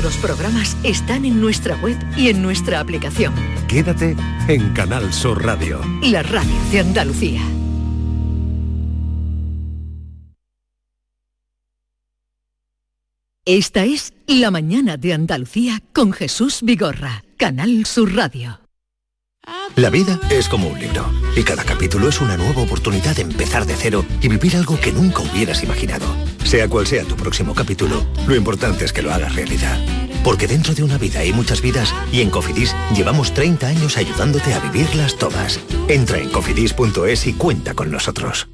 [0.00, 3.34] Nuestros programas están en nuestra web y en nuestra aplicación.
[3.68, 4.16] Quédate
[4.48, 5.78] en Canal Sur Radio.
[6.02, 7.42] La radio de Andalucía.
[13.44, 18.58] Esta es La mañana de Andalucía con Jesús Vigorra, Canal Sur Radio.
[19.76, 23.66] La vida es como un libro y cada capítulo es una nueva oportunidad de empezar
[23.66, 26.06] de cero y vivir algo que nunca hubieras imaginado.
[26.44, 29.78] Sea cual sea tu próximo capítulo, lo importante es que lo hagas realidad.
[30.24, 34.52] Porque dentro de una vida hay muchas vidas y en Cofidis llevamos 30 años ayudándote
[34.52, 35.60] a vivirlas todas.
[35.88, 38.48] Entra en cofidis.es y cuenta con nosotros.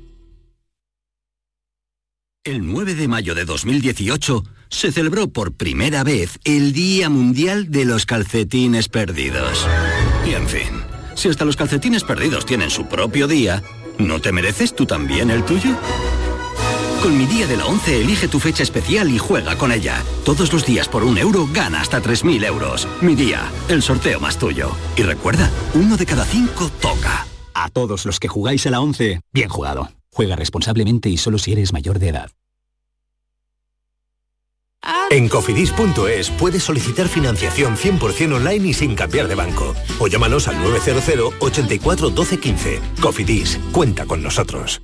[2.45, 7.85] El 9 de mayo de 2018 se celebró por primera vez el Día Mundial de
[7.85, 9.67] los Calcetines Perdidos.
[10.25, 10.83] Y en fin,
[11.17, 13.63] si hasta los calcetines perdidos tienen su propio día,
[13.99, 15.77] ¿no te mereces tú también el tuyo?
[17.03, 20.03] Con mi día de la 11 elige tu fecha especial y juega con ella.
[20.25, 22.89] Todos los días por un euro gana hasta 3.000 euros.
[23.01, 24.71] Mi día, el sorteo más tuyo.
[24.97, 27.27] Y recuerda, uno de cada cinco toca.
[27.55, 29.91] A todos los que jugáis a la 11, bien jugado.
[30.13, 32.31] Juega responsablemente y solo si eres mayor de edad.
[35.11, 39.75] En cofidis.es puedes solicitar financiación 100% online y sin cambiar de banco.
[39.99, 42.81] O llámanos al 900 84 12 15.
[43.01, 44.83] Cofidis, cuenta con nosotros.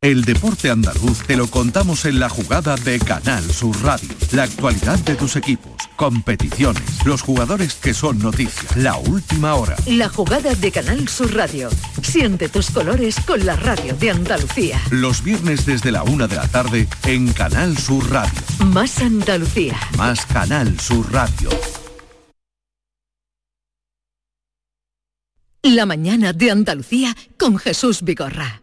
[0.00, 4.08] El deporte andaluz te lo contamos en la jugada de Canal Sur Radio.
[4.30, 9.74] La actualidad de tus equipos, competiciones, los jugadores que son noticias, la última hora.
[9.88, 11.68] La jugada de Canal Sur Radio.
[12.00, 14.80] Siente tus colores con la radio de Andalucía.
[14.92, 18.40] Los viernes desde la una de la tarde en Canal Sur Radio.
[18.66, 19.76] Más Andalucía.
[19.96, 21.50] Más Canal Sur Radio.
[25.62, 28.62] La mañana de Andalucía con Jesús Vigorra.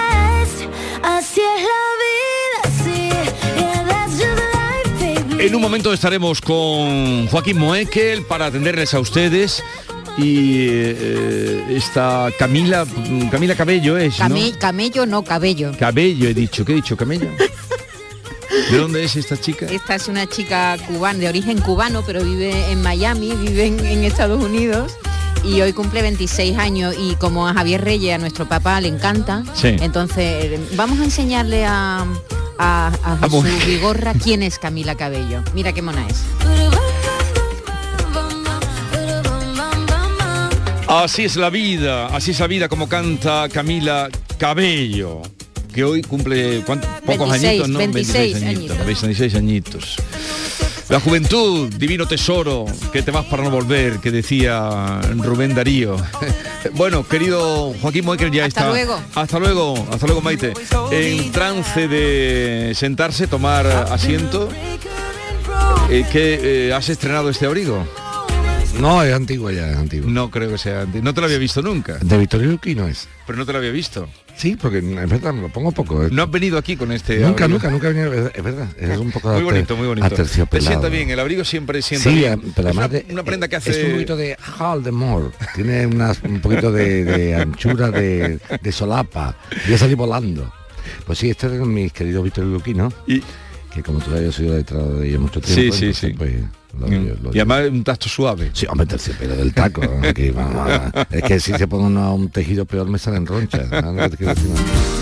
[5.41, 9.63] En un momento estaremos con Joaquín Moekel para atenderles a ustedes
[10.17, 12.85] y eh, esta Camila
[13.31, 14.25] Camila Cabello es, ¿no?
[14.29, 15.71] Came- Camello, no cabello.
[15.79, 16.95] Cabello he dicho, ¿qué he dicho?
[16.95, 17.29] Camello.
[18.69, 19.65] ¿De dónde es esta chica?
[19.69, 24.03] Esta es una chica cubana, de origen cubano, pero vive en Miami, vive en, en
[24.03, 24.93] Estados Unidos.
[25.43, 29.43] Y hoy cumple 26 años y como a Javier Reyes, a nuestro papá, le encanta,
[29.55, 29.69] Sí.
[29.81, 32.05] entonces vamos a enseñarle a,
[32.59, 33.17] a, a.
[33.23, 35.43] Jesús Vigorra quién es Camila Cabello.
[35.55, 36.17] Mira qué mona es.
[40.87, 45.21] Así es la vida, así es la vida como canta Camila Cabello,
[45.73, 46.85] que hoy cumple ¿cuánto?
[47.05, 47.79] pocos 26, añitos, ¿no?
[47.79, 48.85] 26 añitos, añtos.
[48.85, 49.95] 26 añitos.
[50.91, 55.95] La juventud, divino tesoro, que te vas para no volver, que decía Rubén Darío.
[56.73, 58.71] bueno, querido Joaquín Moekel ya Hasta está.
[58.71, 58.99] luego.
[59.15, 60.51] Hasta luego, hasta luego Maite.
[60.91, 64.49] En trance de sentarse, tomar asiento.
[65.89, 67.87] Eh, ¿Qué eh, has estrenado este abrigo?
[68.77, 70.09] No, es antiguo ya, es antiguo.
[70.09, 71.05] No creo que sea antiguo.
[71.05, 71.99] No te lo había visto nunca.
[72.01, 73.07] De Victoria Luqui no es.
[73.25, 74.09] Pero no te lo había visto.
[74.41, 76.07] Sí, porque es verdad, me lo pongo poco.
[76.11, 77.49] No has venido aquí con este nunca, abrigo.
[77.49, 78.67] nunca, nunca he venido, es verdad.
[78.75, 80.09] Es un poco Muy bonito, muy bonito.
[80.09, 82.41] Te sienta bien, el abrigo siempre sienta Sí, bien.
[82.43, 83.69] eh, pero Es una, además de- una prenda que hace...
[83.69, 89.35] Es un poquito de Haldemore, tiene unas- un poquito de, de anchura de, de solapa,
[89.67, 90.51] voy a salir volando.
[91.05, 92.91] Pues sí, este es mis queridos Víctor Luqui, ¿no?
[93.05, 93.21] Y,
[93.71, 96.13] Que como has sido detrás de ellos mucho tiempo, Sí, sí, entonces, sí.
[96.17, 96.33] pues,
[96.79, 97.07] lo- Mm.
[97.23, 98.51] lo- y además un tacto suave.
[98.53, 99.81] Sí, hombre, terciopelo del taco.
[100.07, 100.31] aquí,
[101.11, 103.69] es que si se pone uno a un tejido peor me salen ronchas.
[103.69, 103.95] ¿no?
[104.09, 105.00] ¿Qué te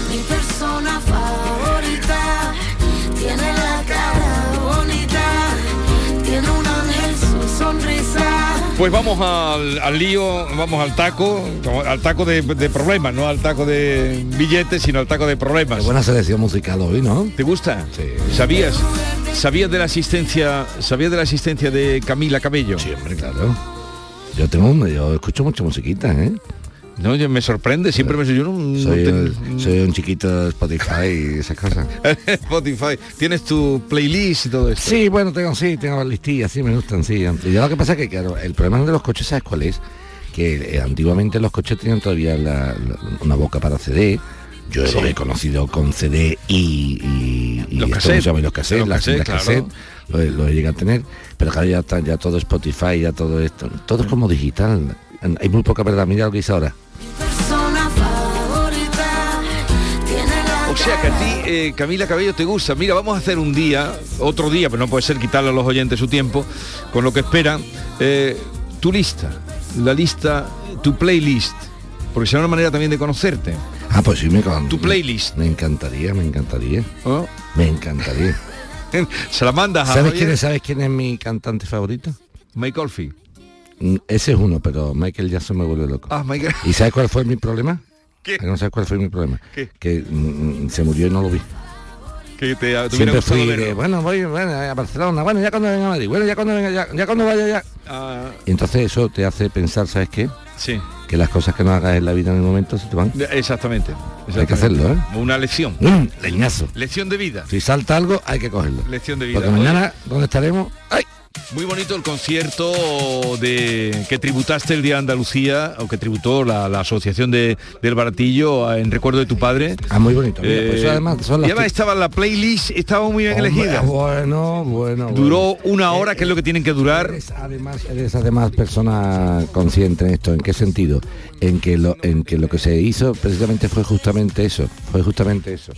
[8.80, 11.44] Pues vamos al, al lío, vamos al taco,
[11.86, 15.80] al taco de, de problemas, no al taco de billetes, sino al taco de problemas.
[15.80, 17.30] Qué buena selección musical hoy, ¿no?
[17.36, 17.86] ¿Te gusta?
[17.94, 18.04] Sí.
[18.34, 18.80] ¿Sabías?
[19.34, 22.80] ¿Sabías de la asistencia, sabías de la asistencia de Camila Cabello?
[22.80, 23.54] Sí, hombre, claro.
[24.38, 26.32] Yo tengo, yo escucho mucha musiquita, ¿eh?
[27.02, 30.44] No, yo- me sorprende, siempre me yo no, no Soy, te- un- soy un chiquito
[30.44, 31.06] de Spotify
[31.36, 31.88] y esas cosas.
[32.28, 34.90] Spotify, tienes tu playlist y todo esto.
[34.90, 37.26] Sí, bueno, tengo, sí, tengo listillas, sí, me gustan, sí.
[37.46, 39.80] Y lo que pasa es que, claro, el problema de los coches, ¿sabes cuál es?
[40.34, 44.20] Que eh, antiguamente los coches tenían todavía la- la- una boca para CD.
[44.72, 44.96] Yo Sí.
[44.96, 48.16] los he conocido con CD y, y- Los esto cassettes.
[48.18, 49.40] no se llama los cassettes, Los las, cassettes, claro.
[49.40, 49.74] cassettes,
[50.10, 51.02] lo, lo llegan a tener,
[51.38, 54.96] pero claro, ya está, ya todo Spotify, ya todo esto, todo es como digital.
[55.42, 56.74] Hay muy poca verdad, mira lo que dice ahora.
[57.18, 59.42] Persona favorita
[60.06, 62.76] tiene la O sea que a ti, eh, Camila Cabello, te gusta.
[62.76, 65.66] Mira, vamos a hacer un día, otro día, pero no puede ser quitarle a los
[65.66, 66.46] oyentes su tiempo,
[66.94, 67.64] con lo que esperan,
[68.00, 68.38] eh,
[68.80, 69.30] tu lista,
[69.78, 70.48] la lista,
[70.82, 71.54] tu playlist,
[72.14, 73.56] porque será una manera también de conocerte.
[73.92, 75.36] Ah, pues sí, me con- Tu playlist.
[75.36, 76.84] Me encantaría, me encantaría.
[77.06, 77.28] ¿no?
[77.56, 78.38] Me encantaría.
[79.32, 82.12] Se la mandas a ¿Sabes quién, es, ¿Sabes quién es mi cantante favorito?
[82.56, 83.16] Mike Oldfield.
[83.80, 86.08] Mm, Ese es uno, pero Michael Jackson me vuelve loco.
[86.12, 86.50] Ah, Mike.
[86.66, 87.82] ¿Y sabes cuál fue mi problema?
[88.24, 88.38] ¿Qué?
[88.42, 89.40] ¿No sabes cuál fue mi problema?
[89.56, 89.70] ¿Qué?
[89.80, 91.42] Que mm, se murió y no lo vi.
[92.38, 95.90] Que te, Siempre fui de, bueno, voy bueno, a Barcelona, bueno, ya cuando venga a
[95.90, 97.64] Madrid, bueno, ya cuando venga, ya, ya cuando vaya ya.
[97.86, 100.30] Ah, Y entonces eso te hace pensar, ¿sabes qué?
[100.56, 100.80] sí,
[101.10, 103.12] Que las cosas que no hagas en la vida en el momento se te van.
[103.32, 103.92] exactamente.
[103.92, 104.54] Hay que exactamente.
[104.54, 105.18] hacerlo, ¿eh?
[105.18, 105.76] Una lección.
[105.82, 106.70] Mm, leñazo.
[106.76, 107.44] Lección de vida.
[107.50, 108.84] Si salta algo, hay que cogerlo.
[108.90, 109.40] Lección de vida.
[109.42, 110.72] Porque mañana, ¿dónde estaremos?
[110.90, 111.04] ¡Ay!
[111.54, 116.68] Muy bonito el concierto de que tributaste el Día de Andalucía, o que tributó la,
[116.70, 119.76] la Asociación de, del Baratillo en recuerdo de tu padre.
[119.90, 120.42] Ah, muy bonito.
[120.42, 123.82] mira, pues Eh, además son y las estaba la playlist, estaba muy bien Hombre, elegida.
[123.82, 125.12] Bueno, bueno.
[125.12, 125.60] Duró bueno.
[125.66, 127.10] una hora, que es lo que tienen que durar.
[127.10, 130.34] Eres además, eres además persona consciente en esto.
[130.34, 131.00] ¿En qué sentido?
[131.42, 134.68] En que lo, en que lo que se hizo precisamente fue justamente eso.
[134.92, 135.74] Fue justamente eso.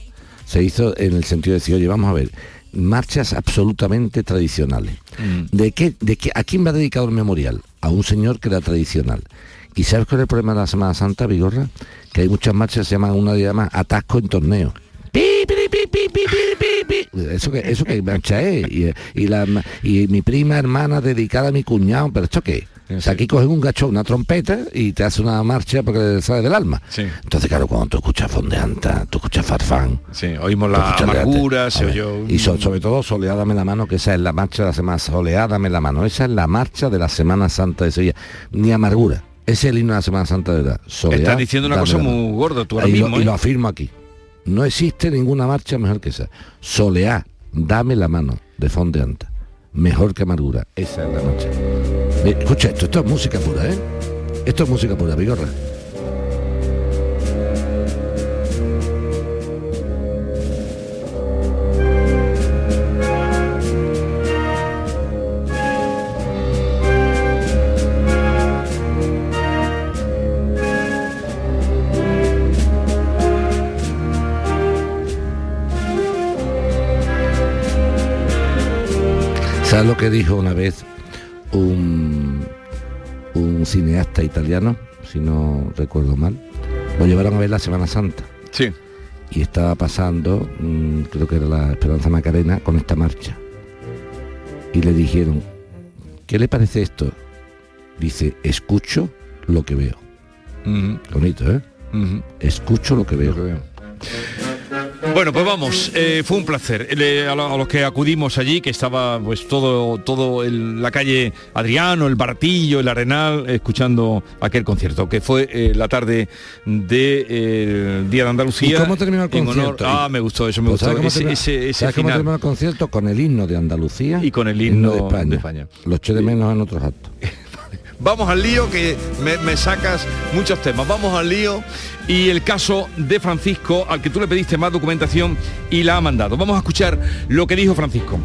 [0.46, 2.30] Se hizo en el sentido de decir, oye, vamos a ver,
[2.74, 4.96] marchas absolutamente tradicionales.
[5.18, 5.56] Mm.
[5.56, 7.62] ¿De qué, de qué, ¿A quién va dedicado el memorial?
[7.82, 9.24] A un señor que era tradicional.
[9.76, 11.70] ¿Y sabes cuál es el problema de la Semana Santa, Vigorra?
[12.12, 14.74] Que hay muchas marchas se llaman, una de llama atasco en torneo.
[15.12, 15.56] Pi, pi,
[16.88, 17.20] pi.
[17.32, 18.68] Eso que, eso que marcha es.
[18.70, 19.46] Y, y la,
[19.84, 22.68] y mi prima hermana dedicada a mi cuñado, pero ¿esto qué?
[22.98, 26.22] O sea, aquí cogen un gacho, una trompeta y te hace una marcha porque le
[26.22, 26.82] sale del alma.
[26.90, 27.04] Sí.
[27.24, 32.26] Entonces, claro, cuando tú escuchas fondeanta, tú escuchas farfán, Sí, oímos la amargura, se oyó...
[32.28, 35.00] Y so- sobre todo Soleádame la mano, que esa es la marcha de la semana,
[35.00, 38.16] Soleádame la mano, esa es la marcha de la Semana Santa de Sevilla.
[38.52, 39.24] Ni amargura.
[39.46, 40.82] Ese es el himno de la Semana Santa de verdad.
[40.88, 43.08] Soleá, Estás diciendo una cosa la muy gorda tú ahora y, mismo.
[43.10, 43.26] lo, y ¿eh?
[43.26, 43.90] lo afirmo aquí.
[44.46, 46.30] No existe ninguna marcha mejor que esa.
[46.60, 49.32] Soleá, dame la mano, de Fondeanta.
[49.74, 50.68] Mejor que amargura.
[50.76, 51.48] Esa es la marcha.
[52.24, 53.76] Escucha esto, esto es música pura, ¿eh?
[54.46, 55.48] Esto es música pura, Vigorra.
[79.64, 80.84] ¿Sabes lo que dijo una vez
[81.54, 82.46] un,
[83.36, 86.36] un cineasta italiano, si no recuerdo mal?
[87.00, 88.72] Lo llevaron a ver la Semana Santa Sí.
[89.32, 93.38] y estaba pasando, mm, creo que era la Esperanza Macarena, con esta marcha.
[94.74, 95.42] Y le dijeron,
[96.28, 97.12] ¿qué le parece esto?
[98.00, 99.10] Dice, escucho
[99.48, 99.98] lo que veo.
[101.14, 101.62] Bonito, ¿eh?
[102.40, 103.36] Escucho lo que veo.
[105.14, 106.88] Bueno, pues vamos, eh, fue un placer.
[106.98, 110.90] Le- a, lo- a los que acudimos allí, que estaba pues todo, todo el- la
[110.92, 116.30] calle Adriano, el Baratillo, el Arenal, escuchando aquel concierto, que fue eh, la tarde
[116.66, 118.78] del Día de Andalucía.
[118.78, 119.86] ¿Y cómo terminó el honor- concierto?
[119.88, 122.08] ah, me gustó eso, me Pues gustó ¿sabes cómo ese, terminó- ese, ese ¿sabes cómo
[122.08, 122.18] final.
[122.20, 122.88] terminó el concierto?
[122.90, 125.26] Con el himno de Andalucía Y con el himno de España.
[125.26, 125.68] de España.
[125.86, 127.12] Lo eché de menos en otros actos.
[128.04, 130.88] Vamos al lío, que me, me sacas muchos temas.
[130.88, 131.64] Vamos al lío
[132.12, 135.38] y el caso de Francisco, al que tú le pediste más documentación
[135.70, 136.36] y la ha mandado.
[136.36, 137.00] Vamos a escuchar
[137.30, 138.20] lo que dijo Francisco.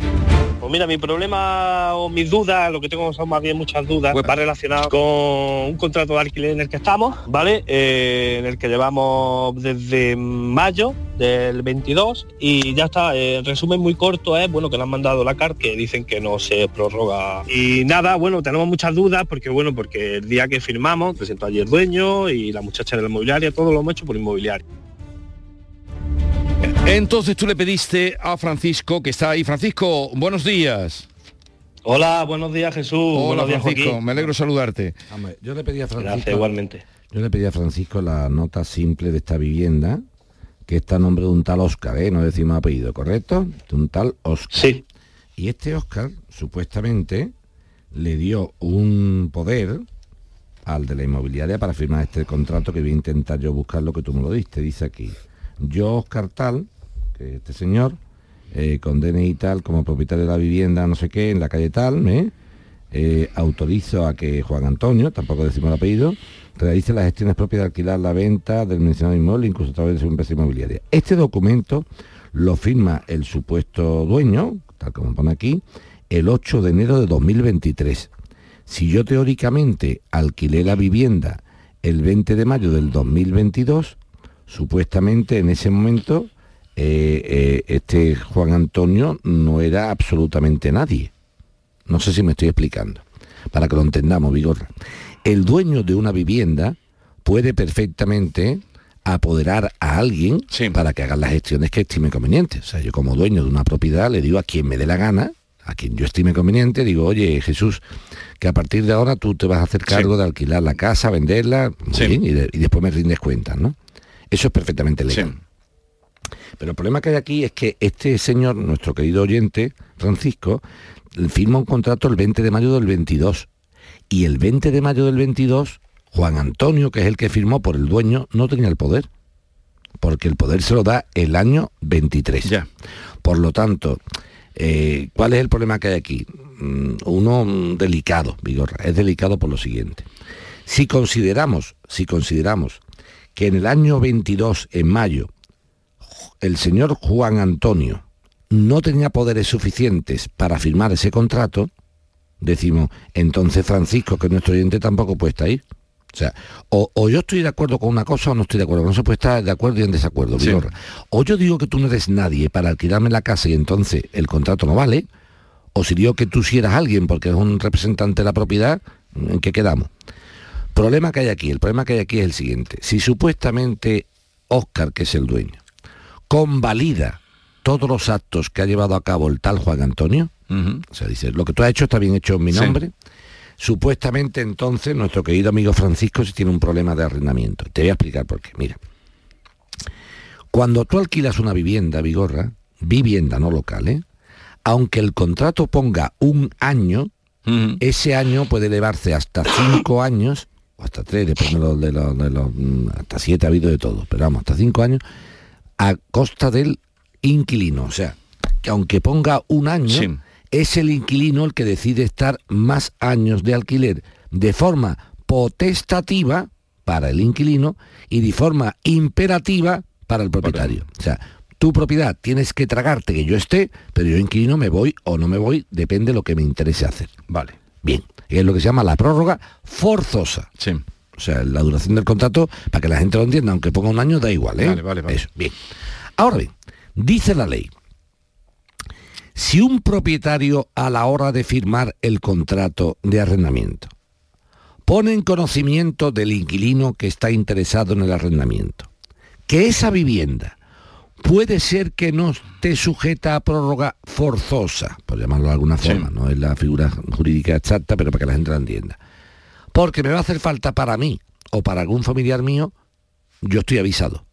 [0.67, 4.13] Pues mira, mi problema o mis dudas, lo que tengo son más bien muchas dudas,
[4.13, 7.63] pues va relacionado con un contrato de alquiler en el que estamos, ¿vale?
[7.69, 13.15] Eh, en el que llevamos desde mayo del 22 y ya está.
[13.15, 16.05] eh, en resumen muy corto es, bueno, que le han mandado la carta que dicen
[16.05, 17.45] que no se prorroga.
[17.49, 21.61] Y nada, bueno, tenemos muchas dudas porque, bueno, porque el día que firmamos presentó allí
[21.61, 24.67] el dueño y la muchacha de la inmobiliaria, todo lo hemos hecho por inmobiliaria.
[26.87, 29.45] Entonces tú le pediste a Francisco, que está ahí.
[29.45, 31.09] Francisco, buenos días.
[31.83, 32.99] Hola, buenos días Jesús.
[32.99, 34.07] Hola buenos días Francisco, Joaquín.
[34.07, 34.95] me alegro saludarte.
[35.15, 36.15] Hombre, yo le pedí a Francisco.
[36.15, 36.85] Gracias igualmente.
[37.13, 40.01] Yo le pedí a Francisco la nota simple de esta vivienda,
[40.65, 42.11] que está a nombre de un tal Oscar, ¿eh?
[42.11, 43.47] no decimos apellido, ¿correcto?
[43.69, 44.49] De un tal Oscar.
[44.51, 44.85] Sí.
[45.37, 47.33] Y este Oscar, supuestamente,
[47.93, 49.81] le dio un poder
[50.65, 53.93] al de la inmobiliaria para firmar este contrato que voy a intentar yo buscar lo
[53.93, 54.61] que tú me lo diste.
[54.61, 55.13] Dice aquí,
[55.59, 56.67] yo Oscar tal,
[57.17, 57.95] que este señor,
[58.55, 61.71] eh, con DNI tal, como propietario de la vivienda, no sé qué, en la calle
[61.71, 62.31] tal, ¿eh?
[62.93, 66.15] eh, autorizo a que Juan Antonio, tampoco decimos el apellido,
[66.57, 70.01] realice las gestiones propias de alquilar la venta del mencionado inmueble, incluso a través de
[70.01, 70.81] su empresa inmobiliaria.
[70.91, 71.85] Este documento
[72.33, 75.63] lo firma el supuesto dueño, tal como pone aquí,
[76.09, 78.11] el 8 de enero de 2023.
[78.65, 81.43] Si yo teóricamente alquilé la vivienda
[81.83, 83.97] el 20 de mayo del 2022,
[84.47, 86.29] supuestamente en ese momento
[86.77, 91.13] eh, eh, este Juan Antonio no era absolutamente nadie.
[91.87, 93.01] No sé si me estoy explicando,
[93.51, 94.69] para que lo entendamos, Vigorra.
[95.25, 96.77] El dueño de una vivienda
[97.23, 98.61] puede perfectamente
[99.05, 102.63] apoderar a alguien para que haga las gestiones que estime convenientes.
[102.63, 104.97] O sea, yo como dueño de una propiedad le digo a quien me dé la
[104.97, 105.31] gana,
[105.65, 107.83] a quien yo estime conveniente, digo, oye Jesús,
[108.39, 111.11] que a partir de ahora tú te vas a hacer cargo de alquilar la casa,
[111.11, 113.75] venderla, y, después me rindes cuentas, ¿no?
[114.31, 115.39] Eso es perfectamente legal.
[116.59, 120.63] Pero el problema que hay aquí es que este señor, nuestro querido oyente, Francisco,
[121.29, 123.49] firma un contrato el 20 de mayo del 22.
[124.09, 125.81] Y el 20 de mayo del 22,
[126.11, 129.09] Juan Antonio, que es el que firmó por el dueño, no tenía el poder.
[130.01, 132.45] Porque el poder se lo da el año 23.
[132.45, 132.69] Ya.
[133.23, 133.99] Por lo tanto,
[134.55, 136.27] eh, ¿cuál es el problema que hay aquí?
[136.59, 138.77] Mm, uno mm, delicado, Vigorra.
[138.85, 140.05] Es delicado por lo siguiente.
[140.65, 142.81] Si consideramos, si consideramos
[143.37, 145.29] que en el año 22, en mayo,
[146.41, 148.03] el señor Juan Antonio
[148.49, 151.69] no tenía poderes suficientes para firmar ese contrato,
[152.41, 155.61] decimos, entonces Francisco, que nuestro oyente tampoco puede estar ahí.
[156.15, 156.33] O sea,
[156.71, 158.87] o, yo estoy de acuerdo con una cosa o no estoy de acuerdo.
[158.87, 160.39] No se puede estar de acuerdo y en desacuerdo.
[161.11, 164.27] O yo digo que tú no eres nadie para alquilarme la casa y entonces el
[164.27, 165.07] contrato no vale,
[165.75, 168.81] o si digo que tú si eras alguien porque es un representante de la propiedad,
[169.15, 169.91] ¿en qué quedamos?
[170.77, 172.77] Problema que hay aquí, el problema que hay aquí es el siguiente.
[172.83, 174.05] Si supuestamente
[174.49, 175.59] Oscar, que es el dueño,
[176.29, 177.23] convalida
[177.63, 181.33] todos los actos que ha llevado a cabo el tal Juan Antonio, o sea, dice,
[181.33, 182.91] lo que tú has hecho está bien hecho en mi nombre,
[183.57, 187.65] supuestamente entonces nuestro querido amigo Francisco si tiene un problema de arrendamiento.
[187.73, 188.51] Te voy a explicar por qué.
[188.59, 188.77] Mira,
[190.51, 194.03] cuando tú alquilas una vivienda, Vigorra, vivienda no local, ¿eh?
[194.63, 197.09] aunque el contrato ponga un año,
[197.81, 202.89] ese año puede elevarse hasta cinco años, hasta tres, depende de los, de los, mm,
[202.97, 205.01] hasta siete ha habido de todo, pero vamos, hasta cinco años,
[205.79, 206.79] a costa del
[207.23, 207.85] inquilino.
[207.85, 208.17] O sea,
[208.63, 213.55] que aunque ponga un año, es el inquilino el que decide estar más años de
[213.55, 216.49] alquiler de forma potestativa
[216.85, 217.77] para el inquilino
[218.09, 220.85] y de forma imperativa para el propietario.
[220.99, 221.19] O sea,
[221.59, 225.27] tu propiedad tienes que tragarte que yo esté, pero yo inquilino me voy o no
[225.27, 227.09] me voy, depende de lo que me interese hacer.
[227.27, 227.66] Vale.
[227.87, 230.51] Bien, es lo que se llama la prórroga forzosa.
[230.59, 230.73] Sí.
[231.17, 234.01] O sea, la duración del contrato, para que la gente lo entienda, aunque ponga un
[234.01, 234.67] año, da igual, ¿eh?
[234.67, 235.15] Vale, vale, vale.
[235.15, 235.53] Eso, bien.
[236.17, 236.51] Ahora bien,
[236.97, 237.71] dice la ley,
[239.35, 243.89] si un propietario a la hora de firmar el contrato de arrendamiento
[244.85, 248.91] pone en conocimiento del inquilino que está interesado en el arrendamiento
[249.47, 250.56] que esa vivienda
[251.27, 256.31] puede ser que no esté sujeta a prórroga forzosa, por llamarlo de alguna forma, no
[256.31, 258.99] es la figura jurídica exacta, pero para que la gente la entienda.
[259.73, 262.73] Porque me va a hacer falta para mí o para algún familiar mío,
[263.41, 264.25] yo estoy avisado.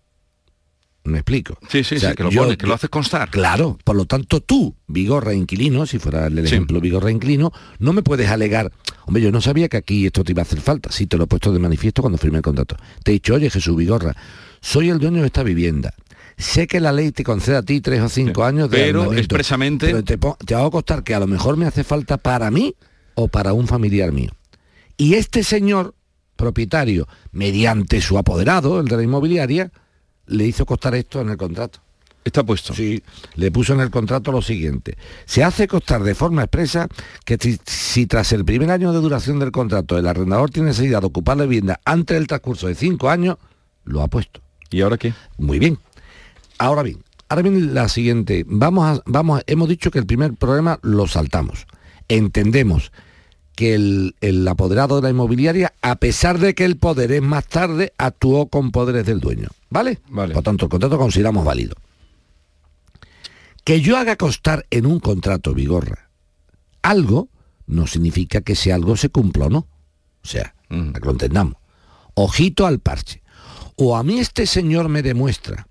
[1.06, 1.58] ¿Me explico?
[1.68, 3.30] Sí, sí, sí que lo pones, que lo haces constar.
[3.30, 8.04] Claro, por lo tanto tú, Vigorra Inquilino, si fuera el ejemplo Vigorra Inquilino, no me
[8.04, 8.72] puedes alegar,
[9.06, 11.26] hombre, yo no sabía que aquí esto te iba a hacer falta, sí te lo
[11.26, 12.78] he puesto de manifiesto cuando firmé el contrato.
[13.04, 14.16] Te he dicho, oye Jesús Vigorra,
[14.62, 15.94] soy el dueño de esta vivienda.
[16.38, 19.88] Sé que la ley te concede a ti tres o cinco años de Pero expresamente...
[19.88, 22.76] Pero te, te hago costar que a lo mejor me hace falta para mí
[23.16, 24.32] o para un familiar mío.
[24.98, 25.96] Y este señor
[26.36, 29.72] propietario, mediante su apoderado, el de la inmobiliaria,
[30.28, 31.80] le hizo costar esto en el contrato.
[32.24, 32.74] Está puesto.
[32.74, 33.04] Sí,
[33.36, 34.98] le puso en el contrato lo siguiente.
[35.26, 36.88] Se hace costar de forma expresa
[37.26, 41.08] que si, tras el primer año de duración del contrato el arrendador tiene necesidad de
[41.08, 43.38] ocupar la vivienda antes del transcurso de cinco años,
[43.84, 44.42] lo ha puesto.
[44.70, 45.14] ¿Y ahora qué?
[45.38, 45.78] Muy bien.
[46.58, 48.46] Ahora bien, ahora viene la siguiente.
[48.48, 51.66] Vamos a, vamos hemos dicho que el primer problema lo saltamos.
[52.08, 52.92] Entendemos
[53.56, 57.94] que el, apoderado de la inmobiliaria, a pesar de que el poder es más tarde,
[57.98, 59.50] actuó con poderes del dueño.
[59.70, 60.00] ¿Vale?
[60.10, 60.34] Vale.
[60.34, 61.76] Por tanto, el contrato consideramos válido.
[63.64, 66.10] Que yo haga constar en un contrato, Vigorra,
[66.82, 67.30] algo,
[67.66, 69.68] no significa que ese algo se cumpla o no.
[70.24, 71.56] O sea, que lo entendamos.
[72.16, 73.22] Ojito al parche.
[73.76, 75.68] O a mí este señor me demuestra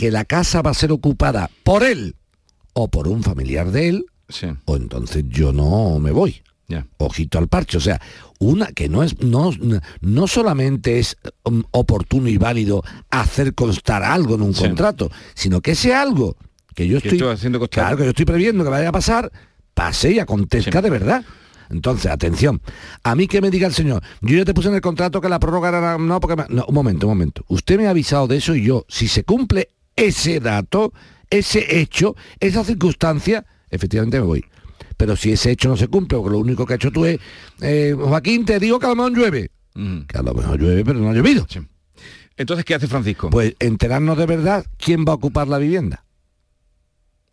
[0.00, 2.16] que la casa va a ser ocupada por él
[2.72, 4.06] o por un familiar de él,
[4.64, 6.40] o entonces yo no me voy.
[6.96, 7.76] Ojito al parche.
[7.76, 8.00] O sea,
[8.38, 9.50] una que no es, no,
[10.00, 15.72] no solamente es um, oportuno y válido hacer constar algo en un contrato, sino que
[15.72, 16.34] ese algo
[16.74, 19.30] que yo estoy, haciendo claro, que yo estoy previendo que vaya a pasar,
[19.74, 21.24] pase y acontezca de verdad.
[21.68, 22.62] Entonces, atención,
[23.02, 25.28] a mí que me diga el señor, yo ya te puse en el contrato que
[25.28, 25.98] la prórroga era...
[25.98, 26.36] No, porque...
[26.36, 27.44] me- No, un momento, un momento.
[27.48, 29.68] Usted me ha avisado de eso y yo, si se cumple
[30.00, 30.92] ese dato,
[31.28, 34.44] ese hecho, esa circunstancia, efectivamente me voy.
[34.96, 37.18] Pero si ese hecho no se cumple, porque lo único que ha hecho tú es,
[37.62, 39.50] eh, Joaquín, te digo que a lo mejor llueve.
[39.72, 41.46] Que a lo mejor llueve, pero no ha llovido.
[42.36, 43.30] Entonces, ¿qué hace Francisco?
[43.30, 46.04] Pues enterarnos de verdad quién va a ocupar la vivienda.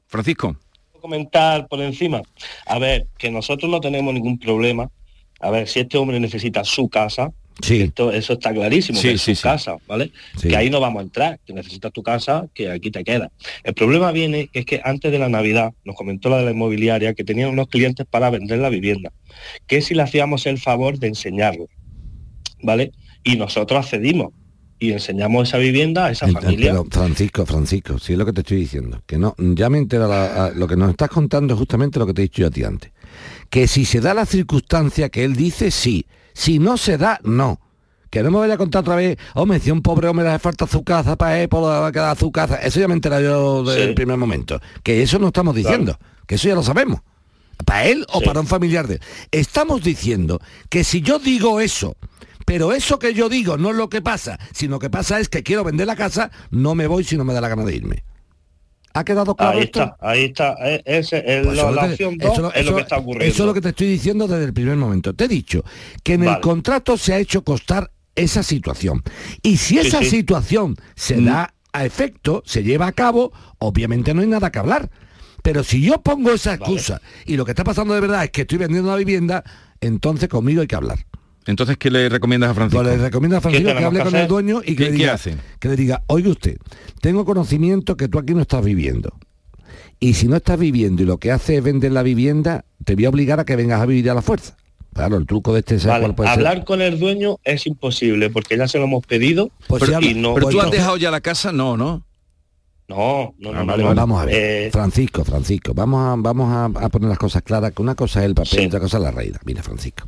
[0.07, 0.57] Francisco.
[1.01, 2.21] comentar por encima.
[2.65, 4.89] A ver, que nosotros no tenemos ningún problema.
[5.39, 9.21] A ver, si este hombre necesita su casa, esto- eso está clarísimo, Sí, que es
[9.21, 9.41] sí, sí.
[9.43, 10.11] casa, ¿vale?
[10.39, 10.47] Sí.
[10.49, 13.31] Que ahí no vamos a entrar, que necesitas tu casa, que aquí te queda.
[13.63, 16.51] El problema viene que es que antes de la Navidad, nos comentó la de la
[16.51, 19.11] inmobiliaria, que tenían unos clientes para vender la vivienda,
[19.67, 21.67] que si le hacíamos el favor de enseñarlo,
[22.63, 22.91] ¿vale?
[23.23, 24.33] Y nosotros accedimos
[24.79, 26.71] y enseñamos esa vivienda a esa familia.
[26.71, 29.01] Pero Francisco, Francisco, sí es lo que te estoy diciendo.
[29.07, 32.05] Que no, ya me entero la- a- lo que nos estás contando es justamente lo
[32.05, 32.91] que te he dicho yo a ti antes.
[33.49, 36.05] Que si se da la circunstancia que él dice, sí.
[36.37, 37.59] Si no se da, no.
[38.11, 40.29] Que no me vaya a contar otra vez, hombre, si a un pobre hombre le
[40.31, 42.57] hace falta su casa para él, va a quedar su casa.
[42.57, 43.93] Eso ya me enteré yo del Sí.
[43.95, 44.61] primer momento.
[44.83, 45.97] Que eso no estamos diciendo.
[46.27, 47.01] Que eso ya lo sabemos.
[47.65, 49.01] Para él o para un familiar de él.
[49.31, 50.39] Estamos diciendo
[50.69, 51.97] que si yo digo eso,
[52.45, 55.41] pero eso que yo digo no es lo que pasa, sino que pasa es que
[55.41, 58.03] quiero vender la casa, no me voy si no me da la gana de irme.
[58.99, 59.83] ¿Ha quedado claro Ahí esto?
[59.83, 60.55] está, ahí está.
[60.61, 62.61] Eh, ese- el- Pues la, es lo la que- opción eso 2 lo- es lo
[62.61, 63.33] eso- que está ocurriendo.
[63.33, 65.13] Eso es lo que te estoy diciendo desde el primer momento.
[65.13, 65.63] Te he dicho
[66.03, 69.03] que en el contrato se ha hecho costar esa situación.
[69.43, 70.05] Y si esa sí.
[70.05, 70.09] Mm.
[70.09, 74.89] situación se da a efecto, se lleva a cabo, obviamente no hay nada que hablar.
[75.43, 78.41] Pero si yo pongo esa excusa y lo que está pasando de verdad es que
[78.41, 79.43] estoy vendiendo una vivienda,
[79.79, 80.97] entonces conmigo hay que hablar.
[81.47, 82.83] Entonces, ¿qué le recomiendas a Francisco?
[82.83, 84.21] Pues le recomiendo a Francisco que hable con hacer?
[84.21, 85.37] el dueño y que ¿Qué- le, diga, hace?
[85.59, 86.57] que le diga, oiga usted,
[87.01, 89.13] tengo conocimiento que tú aquí no estás viviendo.
[89.99, 93.05] Y si no estás viviendo y lo que hace es vender la vivienda, te voy
[93.05, 94.55] a obligar a que vengas a vivir a la fuerza.
[94.93, 96.37] Claro, el truco de este ¿sabes Vale, puede ser?
[96.39, 100.13] hablar con el dueño es imposible porque ya se lo hemos pedido Pues pero, y
[100.15, 100.33] no.
[100.33, 102.03] Pero tú has dejado ya la casa, no, ¿no?
[102.87, 103.89] No, no, no, Ah, no, vale, no.
[103.89, 103.99] vale.
[103.99, 107.73] Vamos a ver, Eh, Francisco, Francisco, vamos a, vamos a, a poner las cosas claras,
[107.73, 109.33] que una cosa es el papel y otra cosa es la raíz.
[109.45, 110.07] Mira, Francisco.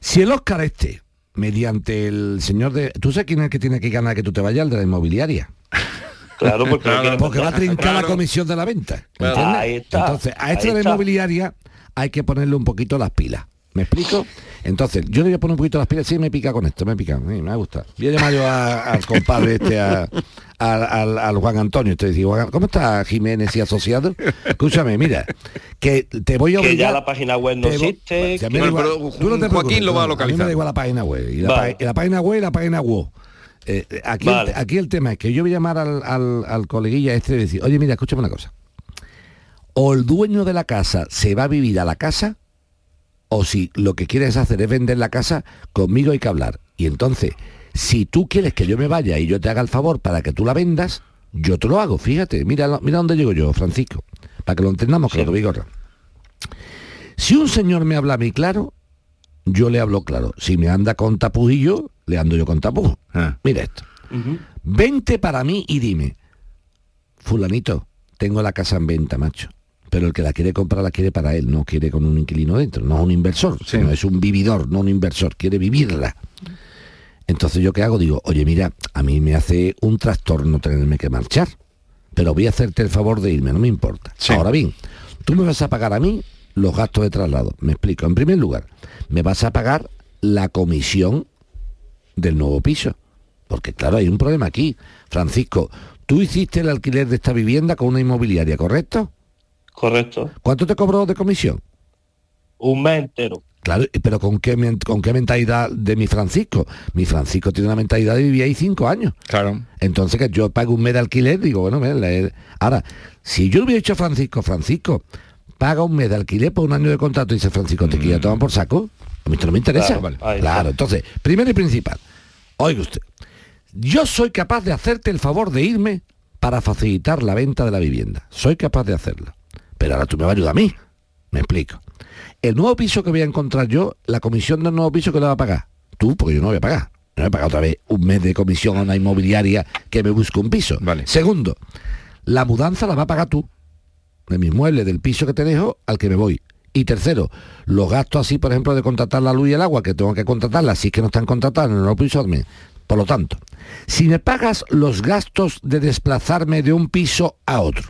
[0.00, 1.02] Si el Oscar este,
[1.34, 2.90] mediante el señor de...
[2.90, 4.64] ¿Tú sabes quién es el que tiene que ganar que tú te vayas?
[4.64, 5.50] El de la inmobiliaria.
[6.38, 8.06] Claro, porque, quiere Porque va a trincar la Claro.
[8.08, 9.04] comisión de la venta.
[9.16, 9.34] Claro.
[9.34, 9.60] ¿entiendes?
[9.60, 11.54] Ahí está, Entonces, a este de la inmobiliaria
[11.96, 13.44] hay que ponerle un poquito las pilas.
[13.74, 14.24] ¿Me explico?
[14.68, 16.84] Entonces, yo le voy a poner un poquito las pilas, sí, me pica con esto,
[16.84, 17.86] me pica, sí, me ha gustado.
[17.96, 20.08] Voy a llamar yo a- al compadre este, a-
[20.58, 24.14] al, al- al Juan Antonio, te digo, "Juan, ¿cómo está Jiménez y asociado?
[24.44, 25.24] Escúchame, mira,
[25.80, 26.88] que te voy a que obligar...
[26.88, 28.34] ya la página web no existe.
[28.44, 30.36] A que- igual, pero tú no te Joaquín lo va a localizar.
[30.36, 31.28] mí me da igual la página web.
[31.30, 31.74] Y la, Vale.
[31.74, 33.06] pa- y la página web y la página web.
[33.66, 34.50] Eh, eh, aquí, Vale.
[34.52, 37.34] el, aquí el tema es que yo voy a llamar al, al, al coleguilla este
[37.36, 38.52] y decir, oye, mira, escúchame una cosa.
[39.74, 42.36] O el dueño de la casa se va a vivir a la casa,
[43.28, 46.60] o si lo que quieres hacer es vender la casa, conmigo hay que hablar.
[46.76, 47.32] Y entonces,
[47.74, 50.32] si tú quieres que yo me vaya y yo te haga el favor para que
[50.32, 54.02] tú la vendas, yo te lo hago, fíjate, mira, lo- mira dónde llego yo, Francisco,
[54.44, 55.66] para que lo entendamos claro, Vigorra.
[57.16, 58.72] Si un señor me habla a mí claro,
[59.44, 60.32] yo le hablo claro.
[60.38, 62.96] Si me anda con tapujillo, le ando yo con tapujos.
[63.12, 63.38] Ah.
[63.44, 63.82] Mira esto.
[64.62, 66.16] Vente para mí y dime,
[67.18, 67.86] fulanito,
[68.18, 69.48] tengo la casa en venta, macho.
[69.90, 72.58] Pero el que la quiere comprar la quiere para él, no quiere con un inquilino
[72.58, 76.16] dentro, no es un inversor, sino es un vividor, no un inversor, quiere vivirla.
[77.26, 81.10] Entonces yo qué hago, digo, oye mira, a mí me hace un trastorno tenerme que
[81.10, 81.48] marchar,
[82.14, 84.14] pero voy a hacerte el favor de irme, no me importa.
[84.30, 84.74] Ahora bien,
[85.24, 86.22] tú me vas a pagar a mí
[86.54, 87.54] los gastos de traslado.
[87.60, 88.06] Me explico.
[88.06, 88.66] En primer lugar,
[89.08, 89.88] me vas a pagar
[90.20, 91.26] la comisión
[92.16, 92.96] del nuevo piso.
[93.46, 94.76] Porque claro, hay un problema aquí.
[95.08, 95.70] Francisco,
[96.06, 99.12] tú hiciste el alquiler de esta vivienda con una inmobiliaria, ¿correcto?
[99.78, 100.28] Correcto.
[100.42, 101.60] ¿Cuánto te cobró de comisión?
[102.58, 103.44] Un mes entero.
[103.62, 106.66] Claro, pero ¿con qué, ¿con qué mentalidad de mi Francisco?
[106.94, 109.12] Mi Francisco tiene una mentalidad de vivir ahí cinco años.
[109.28, 109.62] Claro.
[109.78, 112.82] Entonces que yo pago un mes de alquiler, digo, bueno, mira, le- ahora,
[113.22, 115.04] si yo hubiera dicho a Francisco, Francisco,
[115.58, 118.38] paga un mes de alquiler por un año de contrato, dice Francisco, te quiero tomar
[118.40, 118.90] por saco.
[119.24, 119.98] A mí esto no me interesa.
[120.00, 120.00] Claro,
[120.54, 120.70] vale.
[120.70, 121.98] Entonces, primero y principal,
[122.56, 123.00] oiga usted,
[123.74, 126.02] yo soy capaz de hacerte el favor de irme
[126.40, 128.26] para facilitar la venta de la vivienda.
[128.30, 129.34] Soy capaz de hacerlo.
[129.88, 130.74] Pero ahora tú me vas a ayudar a mí.
[131.30, 131.80] Me explico.
[132.42, 135.24] El nuevo piso que voy a encontrar yo, la comisión del nuevo piso que le
[135.24, 135.68] va a pagar.
[135.96, 136.90] Tú, porque yo no voy a pagar.
[137.16, 140.10] No voy a pagar otra vez un mes de comisión a una inmobiliaria que me
[140.10, 140.76] busque un piso.
[141.06, 141.56] Segundo,
[142.26, 143.48] la mudanza la va a pagar tú.
[144.26, 146.42] De mis muebles, del piso que te dejo al que me voy.
[146.74, 147.30] Y tercero,
[147.64, 150.26] los gastos así, por ejemplo, de contratar la luz y el agua, que tengo que
[150.26, 152.26] contratarla, si es que no están contratadas en el nuevo piso,
[152.86, 153.38] por lo tanto,
[153.86, 157.84] si me pagas los gastos de desplazarme de un piso a otro,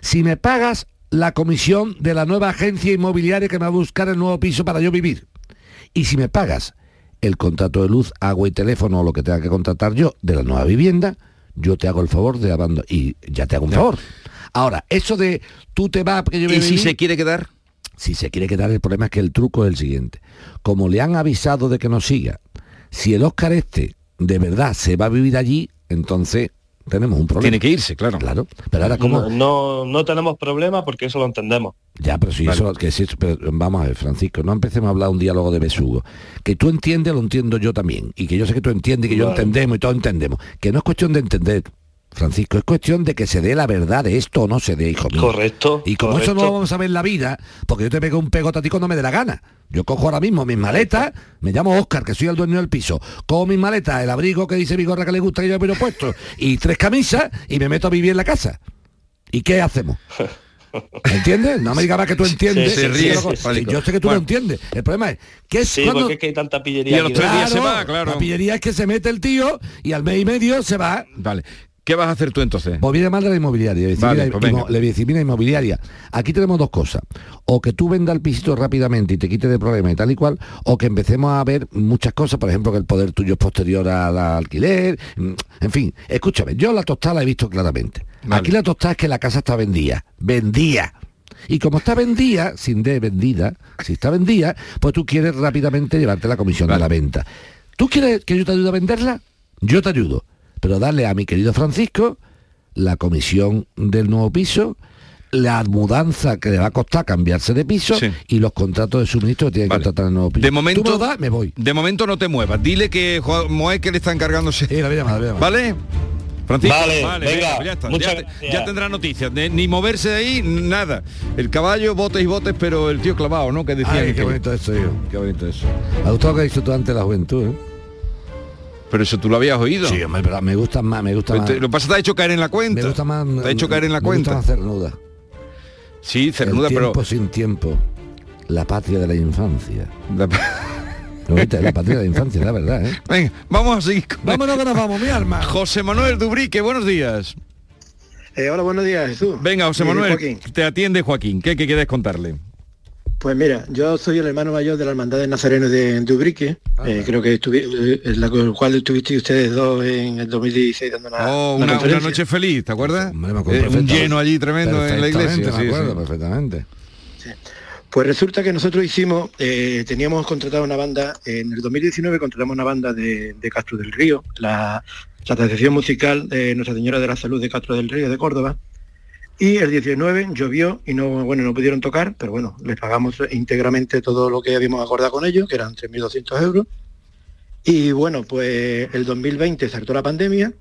[0.00, 4.08] si me pagas la comisión de la nueva agencia inmobiliaria que me va a buscar
[4.08, 5.26] el nuevo piso para yo vivir.
[5.92, 6.74] Y si me pagas
[7.20, 10.36] el contrato de luz, agua y teléfono o lo que tenga que contratar yo de
[10.36, 11.16] la nueva vivienda,
[11.56, 13.98] yo te hago el favor de abandonar y ya te hago un favor.
[14.52, 15.42] Ahora, eso de
[15.74, 17.48] tú te vas porque yo voy ¿Y a si se quiere quedar?
[17.96, 20.22] si se quiere quedar, el problema es que el truco es el siguiente.
[20.62, 22.40] Como le han avisado de que no siga,
[22.90, 26.50] si el Oscar este de verdad se va a vivir allí, entonces
[26.90, 27.44] tenemos un problema.
[27.44, 28.18] Tiene que irse, claro.
[28.18, 28.46] Claro.
[28.70, 29.22] Pero ahora, ¿cómo?
[29.22, 31.74] No, no, no tenemos problema porque eso lo entendemos.
[31.98, 35.08] Ya, pero si eso, que si pero vamos a ver, Francisco, no empecemos a hablar
[35.08, 36.04] un diálogo de besugo.
[36.44, 38.12] Que tú entiendes, lo entiendo yo también.
[38.16, 39.38] Y que yo sé que tú entiendes, y que yo Vale.
[39.40, 40.38] entendemos y todos entendemos.
[40.60, 41.62] Que no es cuestión de entender,
[42.12, 44.90] Francisco, es cuestión de que se dé la verdad de esto o no se dé,
[44.90, 45.20] hijo mío.
[45.20, 45.82] Correcto.
[45.86, 48.18] Y como eso no lo vamos a ver en la vida, porque yo te pego
[48.18, 49.42] un pegote a ti cuando me dé la gana.
[49.70, 53.00] Yo cojo ahora mismo mis maletas, me llamo Oscar, que soy el dueño del piso,
[53.26, 56.12] cojo mis maletas, el abrigo que dice Vigorra que le gusta que yo me puesto,
[56.36, 58.60] y tres camisas, y me meto a vivir en la casa.
[59.30, 59.96] ¿Y qué hacemos?
[61.04, 61.60] ¿Entiendes?
[61.60, 62.74] No me digas más que tú entiendes.
[62.74, 64.16] Sí, sí, Sí, yo sé que tú Bueno.
[64.16, 64.60] lo entiendes.
[64.72, 65.18] El problema es
[65.48, 66.02] que es Sí, cuando...
[66.02, 66.96] porque es que hay tanta pillería.
[66.96, 68.12] Y a los tres días se va, claro.
[68.12, 71.06] La pillería es que se mete el tío y al mes y medio se va.
[71.16, 71.42] Vale.
[71.90, 72.78] ¿Qué vas a hacer tú entonces?
[72.80, 73.74] Pues voy a llamar a la inmobiliaria.
[73.74, 74.62] Le voy a decir, Vale, mira, pues venga.
[74.62, 75.80] inmo- le voy a decir, mira, inmobiliaria,
[76.12, 77.02] aquí tenemos dos cosas.
[77.46, 80.14] O que tú vendas el pisito rápidamente y te quites de problema y tal y
[80.14, 83.38] cual, o que empecemos a ver muchas cosas, por ejemplo, que el poder tuyo es
[83.38, 85.00] posterior al alquiler.
[85.16, 88.06] mm, En fin, escúchame, yo la tostada la he visto claramente.
[88.22, 88.38] Vale.
[88.40, 90.04] Aquí la tostada es que la casa está vendida.
[90.20, 90.94] Vendía.
[91.48, 96.28] Y como está vendida, sin de vendida, si está vendida, pues tú quieres rápidamente llevarte
[96.28, 97.26] la comisión de la venta.
[97.76, 99.20] ¿Tú quieres que yo te ayude a venderla?
[99.60, 100.24] Yo te ayudo.
[100.60, 102.18] Pero darle a mi querido Francisco
[102.74, 104.76] la comisión del nuevo piso,
[105.32, 108.10] la mudanza que le va a costar cambiarse de piso Sí.
[108.28, 109.84] y los contratos de suministro que tiene que Vale.
[109.84, 110.44] contratar el nuevo piso.
[110.44, 111.52] De momento, Tú me lo das, me voy.
[111.56, 112.62] De momento no te muevas.
[112.62, 114.66] Dile que Moé que le está encargándose.
[114.66, 115.40] Sí, la voy a llamar, la voy a llamar.
[115.52, 115.74] ¿Vale?
[116.46, 117.90] Francisco, Vale, venga, pues ya está.
[118.42, 119.32] Ya, ya tendrá noticias.
[119.32, 121.04] De- ni moverse de ahí, nada.
[121.36, 123.64] El caballo, botes y botes, pero el tío clavado, ¿no?
[123.64, 124.90] Que decían Ay, que- qué bonito eso, hijo.
[125.12, 125.64] Qué bonito eso.
[126.02, 127.52] Me ha gustado que has dicho tú antes la juventud, ¿eh?
[128.90, 129.88] Pero eso tú lo habías oído.
[129.88, 131.46] Sí, hombre, pero me gusta más, me gusta más.
[131.46, 132.80] te- lo que pasa te ha hecho caer en la cuenta.
[132.82, 133.26] Me gusta más.
[133.42, 134.34] Te ha hecho caer en la me gusta cuenta.
[134.34, 134.98] más cernuda.
[136.00, 136.86] Sí, cernuda, el pero...
[136.86, 137.78] tiempo sin tiempo.
[138.48, 139.86] La patria de la infancia.
[140.16, 140.26] La-
[141.60, 142.98] la patria de la infancia, la verdad, ¿eh?
[143.08, 144.18] Venga, vamos a seguir con...
[144.24, 145.42] Vámonos que nos vamos, mi arma.
[145.44, 147.36] José Manuel Dubrique, buenos días.
[148.34, 149.36] Eh, hola, buenos días, Jesús.
[149.40, 151.40] Venga, José Manuel, te atiende Joaquín.
[151.42, 152.36] ¿Qué, qué quieres contarle?
[153.20, 156.56] Pues mira, yo soy el hermano mayor de la Hermandad de Nazareno de, de Ubrique.
[156.86, 161.18] Eh, creo que estuvi, eh, la cual estuvisteis ustedes dos en el 2016 dando una,
[161.28, 162.08] Oh, una una, una conferencia.
[162.08, 163.10] noche feliz, ¿te acuerdas?
[163.10, 165.36] Hombre, me acuerdo Eh, un lleno allí tremendo en la iglesia.
[165.36, 165.98] Perfectamente, sí, me acuerdo, sí.
[165.98, 166.66] perfectamente.
[167.90, 172.64] Pues resulta que nosotros hicimos, eh, teníamos contratado una banda, en el 2019 contratamos una
[172.64, 174.82] banda de, de Castro del Río, la,
[175.26, 178.56] la Asociación Musical de Nuestra Señora de la Salud de Castro del Río de Córdoba.
[179.40, 184.02] Y el 19 llovió y no, bueno, no pudieron tocar, pero bueno, les pagamos íntegramente
[184.02, 186.66] todo lo que habíamos acordado con ellos, que eran 3.200 euros.
[187.64, 190.52] Y bueno, pues el 2020 saltó la pandemia,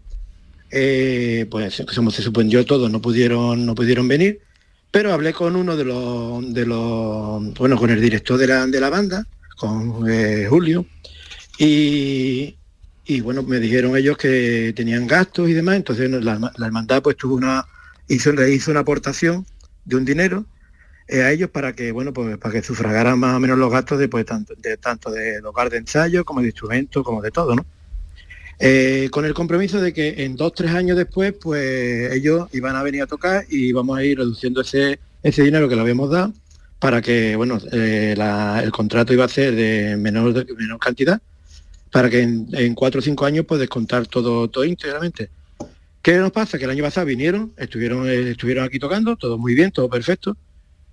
[0.71, 4.39] eh, pues como se suspendió todo, no pudieron, no pudieron venir,
[4.91, 8.79] pero hablé con uno de los, de los bueno, con el director de la, de
[8.79, 10.85] la banda, con eh, Julio,
[11.57, 12.55] y,
[13.03, 17.17] y bueno, me dijeron ellos que tenían gastos y demás, entonces la, la hermandad pues
[17.17, 17.65] tuvo una,
[18.09, 19.45] hizo, hizo una aportación
[19.85, 20.45] de un dinero
[21.07, 23.97] eh, a ellos para que, bueno, pues para que sufragaran más o menos los gastos
[23.97, 27.65] de, pues, tanto, de tanto de de ensayo como de instrumentos, como de todo, ¿no?
[28.59, 32.83] Eh, con el compromiso de que en dos, tres años después, pues ellos iban a
[32.83, 36.33] venir a tocar y vamos a ir reduciendo ese, ese dinero que le habíamos dado
[36.77, 38.15] para que, bueno, eh,
[38.61, 41.21] el contrato iba a ser de menor, menor cantidad,
[41.91, 45.29] para que en, en cuatro o cinco años pues descontar todo, todo íntegramente.
[46.01, 46.57] ¿Qué nos pasa?
[46.57, 50.37] Que el año pasado vinieron, estuvieron, eh, estuvieron aquí tocando, todo muy bien, todo perfecto,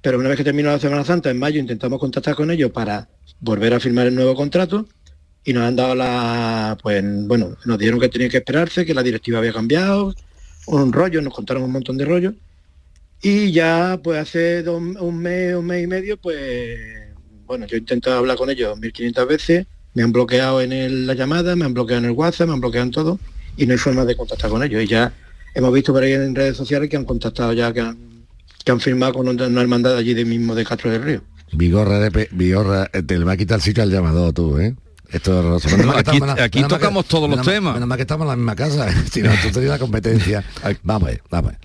[0.03, 3.09] pero una vez que terminó la Semana Santa, en mayo, intentamos contactar con ellos para
[3.41, 4.89] volver a firmar el nuevo contrato
[5.45, 9.03] y nos han dado la, pues bueno, nos dijeron que tenían que esperarse, que la
[9.05, 10.13] directiva había cambiado,
[10.67, 12.35] un rollo, nos contaron un montón de rollos.
[13.23, 16.79] Y ya pues hace un mes, un mes y medio, pues
[17.47, 21.55] bueno, yo he intentado hablar con ellos 1500 veces, me han bloqueado en la llamada,
[21.55, 23.21] me han bloqueado en el WhatsApp, me han bloqueado en todo
[23.57, 24.83] y no hay forma de contactar con ellos.
[24.83, 25.13] Y ya
[25.55, 27.97] hemos visto por ahí en redes sociales que han contactado ya, que han,
[28.65, 31.21] que han firmado con una, hermandad allí de mismo de Castro del Río.
[31.53, 34.75] Vigorra, de Vigorra, eh, te le va a quitar el sitio al llamado tú, ¿eh?
[35.11, 35.77] Esto es.
[35.79, 37.75] No, aquí- la- que- tocamos todos los menos temas.
[37.75, 40.45] Menos mal que estamos en la misma casa, si no, tú tenías la competencia.
[40.83, 41.61] Vamos a ver, vamos a ver.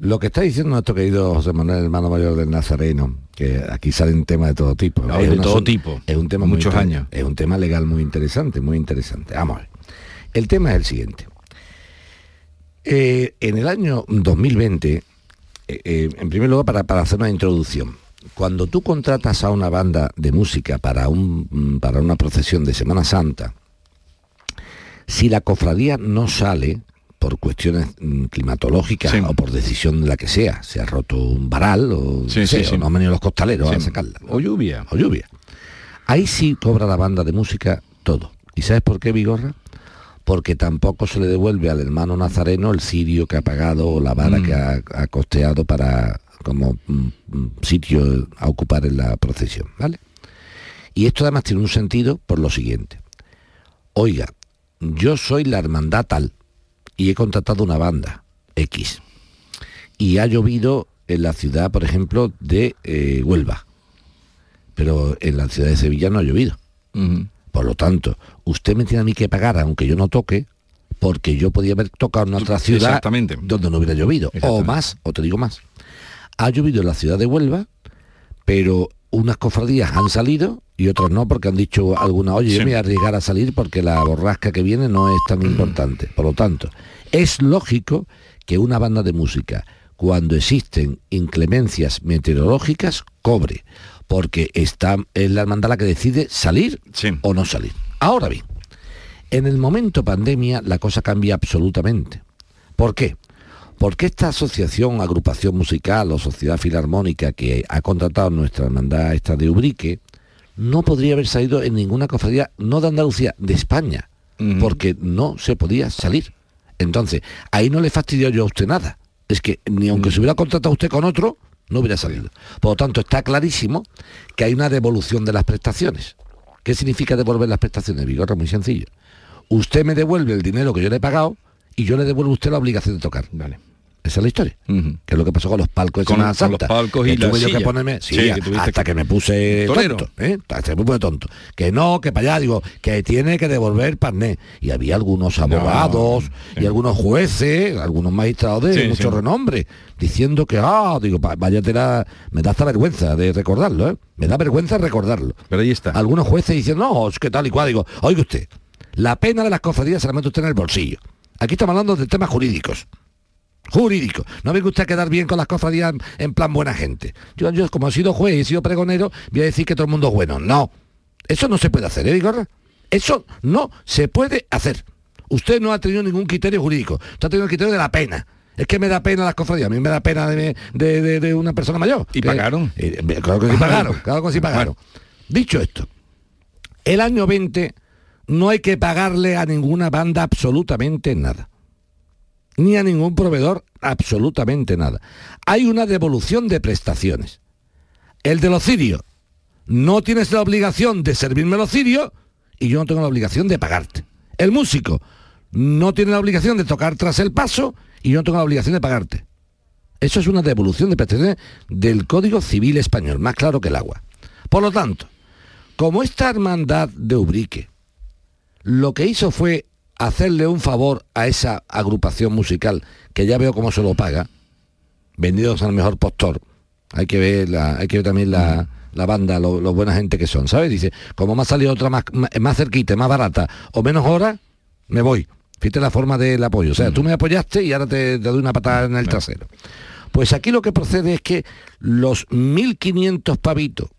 [0.00, 4.24] Lo que está diciendo nuestro querido José Manuel, hermano mayor del Nazareno, que aquí salen
[4.24, 5.02] temas de todo tipo.
[5.02, 6.00] No, Es de un todo tipo.
[6.06, 7.06] Es un tema muy Muchos inter- años.
[7.10, 9.34] Es un tema legal muy interesante, muy interesante.
[9.34, 9.68] Vamos a ver.
[10.34, 11.26] El tema es el siguiente.
[12.84, 15.02] Eh, en el año 2020, eh,
[15.68, 17.96] eh, en primer lugar, para, para hacer una introducción.
[18.34, 22.74] Cuando tú contratas a una banda de música para, un, mm, para una procesión de
[22.74, 23.54] Semana Santa,
[25.06, 26.80] si la cofradía no sale
[27.18, 31.50] por cuestiones mm, climatológicas o por decisión de la que sea, se ha roto un
[31.50, 32.74] varal o, Sí, no sé, sí, sí.
[32.74, 34.20] o no han venido los costaleros a sacarla.
[34.28, 34.86] O lluvia.
[34.90, 35.28] O lluvia.
[36.06, 38.32] Ahí sí cobra la banda de música todo.
[38.54, 39.54] ¿Y sabes por qué, Vigorra?
[40.28, 44.12] Porque tampoco se le devuelve al hermano nazareno el cirio que ha pagado o la
[44.12, 44.42] vara Mm.
[44.44, 49.98] que ha, ha costeado para como mm, mm, sitio a ocupar en la procesión, ¿vale?
[50.92, 53.00] Y esto además tiene un sentido por lo siguiente.
[53.94, 54.26] Oiga,
[54.80, 56.32] yo soy la hermandad tal
[56.94, 58.22] y he contratado una banda
[58.54, 59.00] X
[59.96, 63.66] y ha llovido en la ciudad, por ejemplo, de eh, Huelva,
[64.74, 66.58] pero en la ciudad de Sevilla no ha llovido.
[67.50, 70.46] Por lo tanto, usted me tiene a mí que pagar, aunque yo no toque,
[70.98, 73.38] porque yo podía haber tocado en otra ciudad Exactamente.
[73.40, 74.30] donde no hubiera llovido.
[74.42, 75.60] O más, o te digo más.
[76.38, 77.66] Ha llovido en la ciudad de Huelva,
[78.44, 82.66] pero unas cofradías han salido y otras no, porque han dicho alguna, oye, yo me
[82.66, 86.08] voy a arriesgar a salir porque la borrasca que viene no es tan importante.
[86.14, 86.70] Por lo tanto,
[87.12, 88.06] es lógico
[88.46, 89.64] que una banda de música,
[89.96, 93.64] cuando existen inclemencias meteorológicas, cobre,
[94.06, 96.80] porque está, es la hermandad la que decide salir
[97.22, 97.72] o no salir.
[98.00, 98.44] Ahora bien,
[99.30, 102.22] en el momento pandemia la cosa cambia absolutamente.
[102.76, 103.16] ¿Por qué?
[103.78, 109.48] Porque esta asociación, agrupación musical o sociedad filarmónica que ha contratado nuestra hermandad esta de
[109.50, 110.00] Ubrique,
[110.56, 114.10] no podría haber salido en ninguna cofradía, no de Andalucía, de España,
[114.60, 116.32] porque no se podía salir.
[116.78, 118.98] Entonces, ahí no le fastidio yo a usted nada.
[119.28, 121.36] Es que ni aunque se hubiera contratado usted con otro,
[121.70, 122.30] no hubiera salido.
[122.60, 123.84] Por lo tanto, está clarísimo
[124.36, 126.16] que hay una devolución de las prestaciones.
[126.68, 128.34] ¿Qué significa devolver las prestaciones, Vigorra?
[128.34, 128.84] Muy sencillo.
[129.48, 131.34] Usted me devuelve el dinero que yo le he pagado
[131.74, 133.24] y yo le devuelvo a usted la obligación de tocar.
[133.32, 133.58] Vale.
[134.04, 134.56] Esa es la historia.
[134.66, 136.68] Que es lo que pasó con los palcos de Con- Semana con los Santa.
[136.68, 138.94] palcos y la tuve yo que ponerme, sí, Sí, que tuviste hasta que...
[138.94, 139.96] me puse Torero.
[139.96, 140.38] tonto, ¿eh?
[140.48, 141.28] hasta que me puse tonto.
[141.54, 144.38] Que no, que para allá, digo, que tiene que devolver parné.
[144.60, 146.24] Y había algunos abogados
[146.56, 149.66] y algunos jueces, algunos magistrados de mucho renombre,
[149.98, 153.96] diciendo que, ah, digo, va- vaya tela, me da hasta vergüenza de recordarlo, ¿eh?
[154.16, 155.34] Me da vergüenza recordarlo.
[155.50, 155.90] Pero ahí está.
[155.90, 158.48] Algunos jueces dicen, no, es que tal y cual, digo, oiga usted,
[158.94, 160.98] la pena de las cofradías se la mete usted en el bolsillo.
[161.40, 162.86] Aquí estamos hablando de temas jurídicos.
[163.70, 164.24] Jurídicos.
[164.44, 167.14] No me gusta quedar bien con las cofradías en- plan buena gente.
[167.36, 169.84] Yo, yo como he sido juez y he sido pregonero, voy a decir que todo
[169.84, 170.38] el mundo es bueno.
[170.38, 170.70] No.
[171.26, 172.46] Eso no se puede hacer, ¿eh, Vigorra?
[172.90, 174.84] Eso no se puede hacer.
[175.28, 176.94] Usted no ha tenido ningún criterio jurídico.
[176.94, 178.26] Usted ha tenido el criterio de la pena.
[178.56, 179.66] Es que me da pena las cofradías.
[179.66, 182.06] A mí me da pena de, de- de- de una persona mayor.
[182.14, 182.72] ¿Y Que- pagaron?
[182.76, 183.94] Eh, claro que sí pagaron.
[184.02, 184.74] Claro que sí pagaron.
[185.28, 185.86] Dicho esto,
[186.84, 187.74] el año 20
[188.28, 191.50] no hay que pagarle a ninguna banda absolutamente nada.
[192.58, 195.00] Ni a ningún proveedor absolutamente nada.
[195.46, 197.40] Hay una devolución de prestaciones.
[198.22, 199.00] El de los cirios.
[199.66, 202.10] No tienes la obligación de servirme los cirios
[202.58, 204.04] y yo no tengo la obligación de pagarte.
[204.36, 205.00] El músico
[205.52, 208.74] no tiene la obligación de tocar tras el paso y yo no tengo la obligación
[208.74, 209.24] de pagarte.
[210.00, 211.36] Eso es una devolución de prestaciones
[211.68, 214.02] del Código Civil Español, más claro que el agua.
[214.48, 215.08] Por lo tanto,
[215.76, 217.68] como esta hermandad de Ubrique
[218.62, 219.64] lo que hizo fue
[219.98, 222.84] hacerle un favor a esa agrupación musical,
[223.14, 224.28] que ya veo cómo se lo paga,
[225.16, 226.40] vendidos al mejor postor,
[226.92, 230.16] hay que ver, la- hay que ver también la, la banda, lo, lo buena gente
[230.18, 230.70] que son, ¿sabes?
[230.70, 234.38] Dice, como me ha salido otra más, más, más cerquita, más barata o menos horas,
[234.88, 235.26] me voy.
[235.60, 236.70] Fíjate la forma del apoyo.
[236.70, 239.48] O sea, tú me apoyaste y ahora te, te doy una patada en el trasero.
[240.12, 241.44] Pues aquí lo que procede es que
[241.80, 243.90] los 1.500 pavitos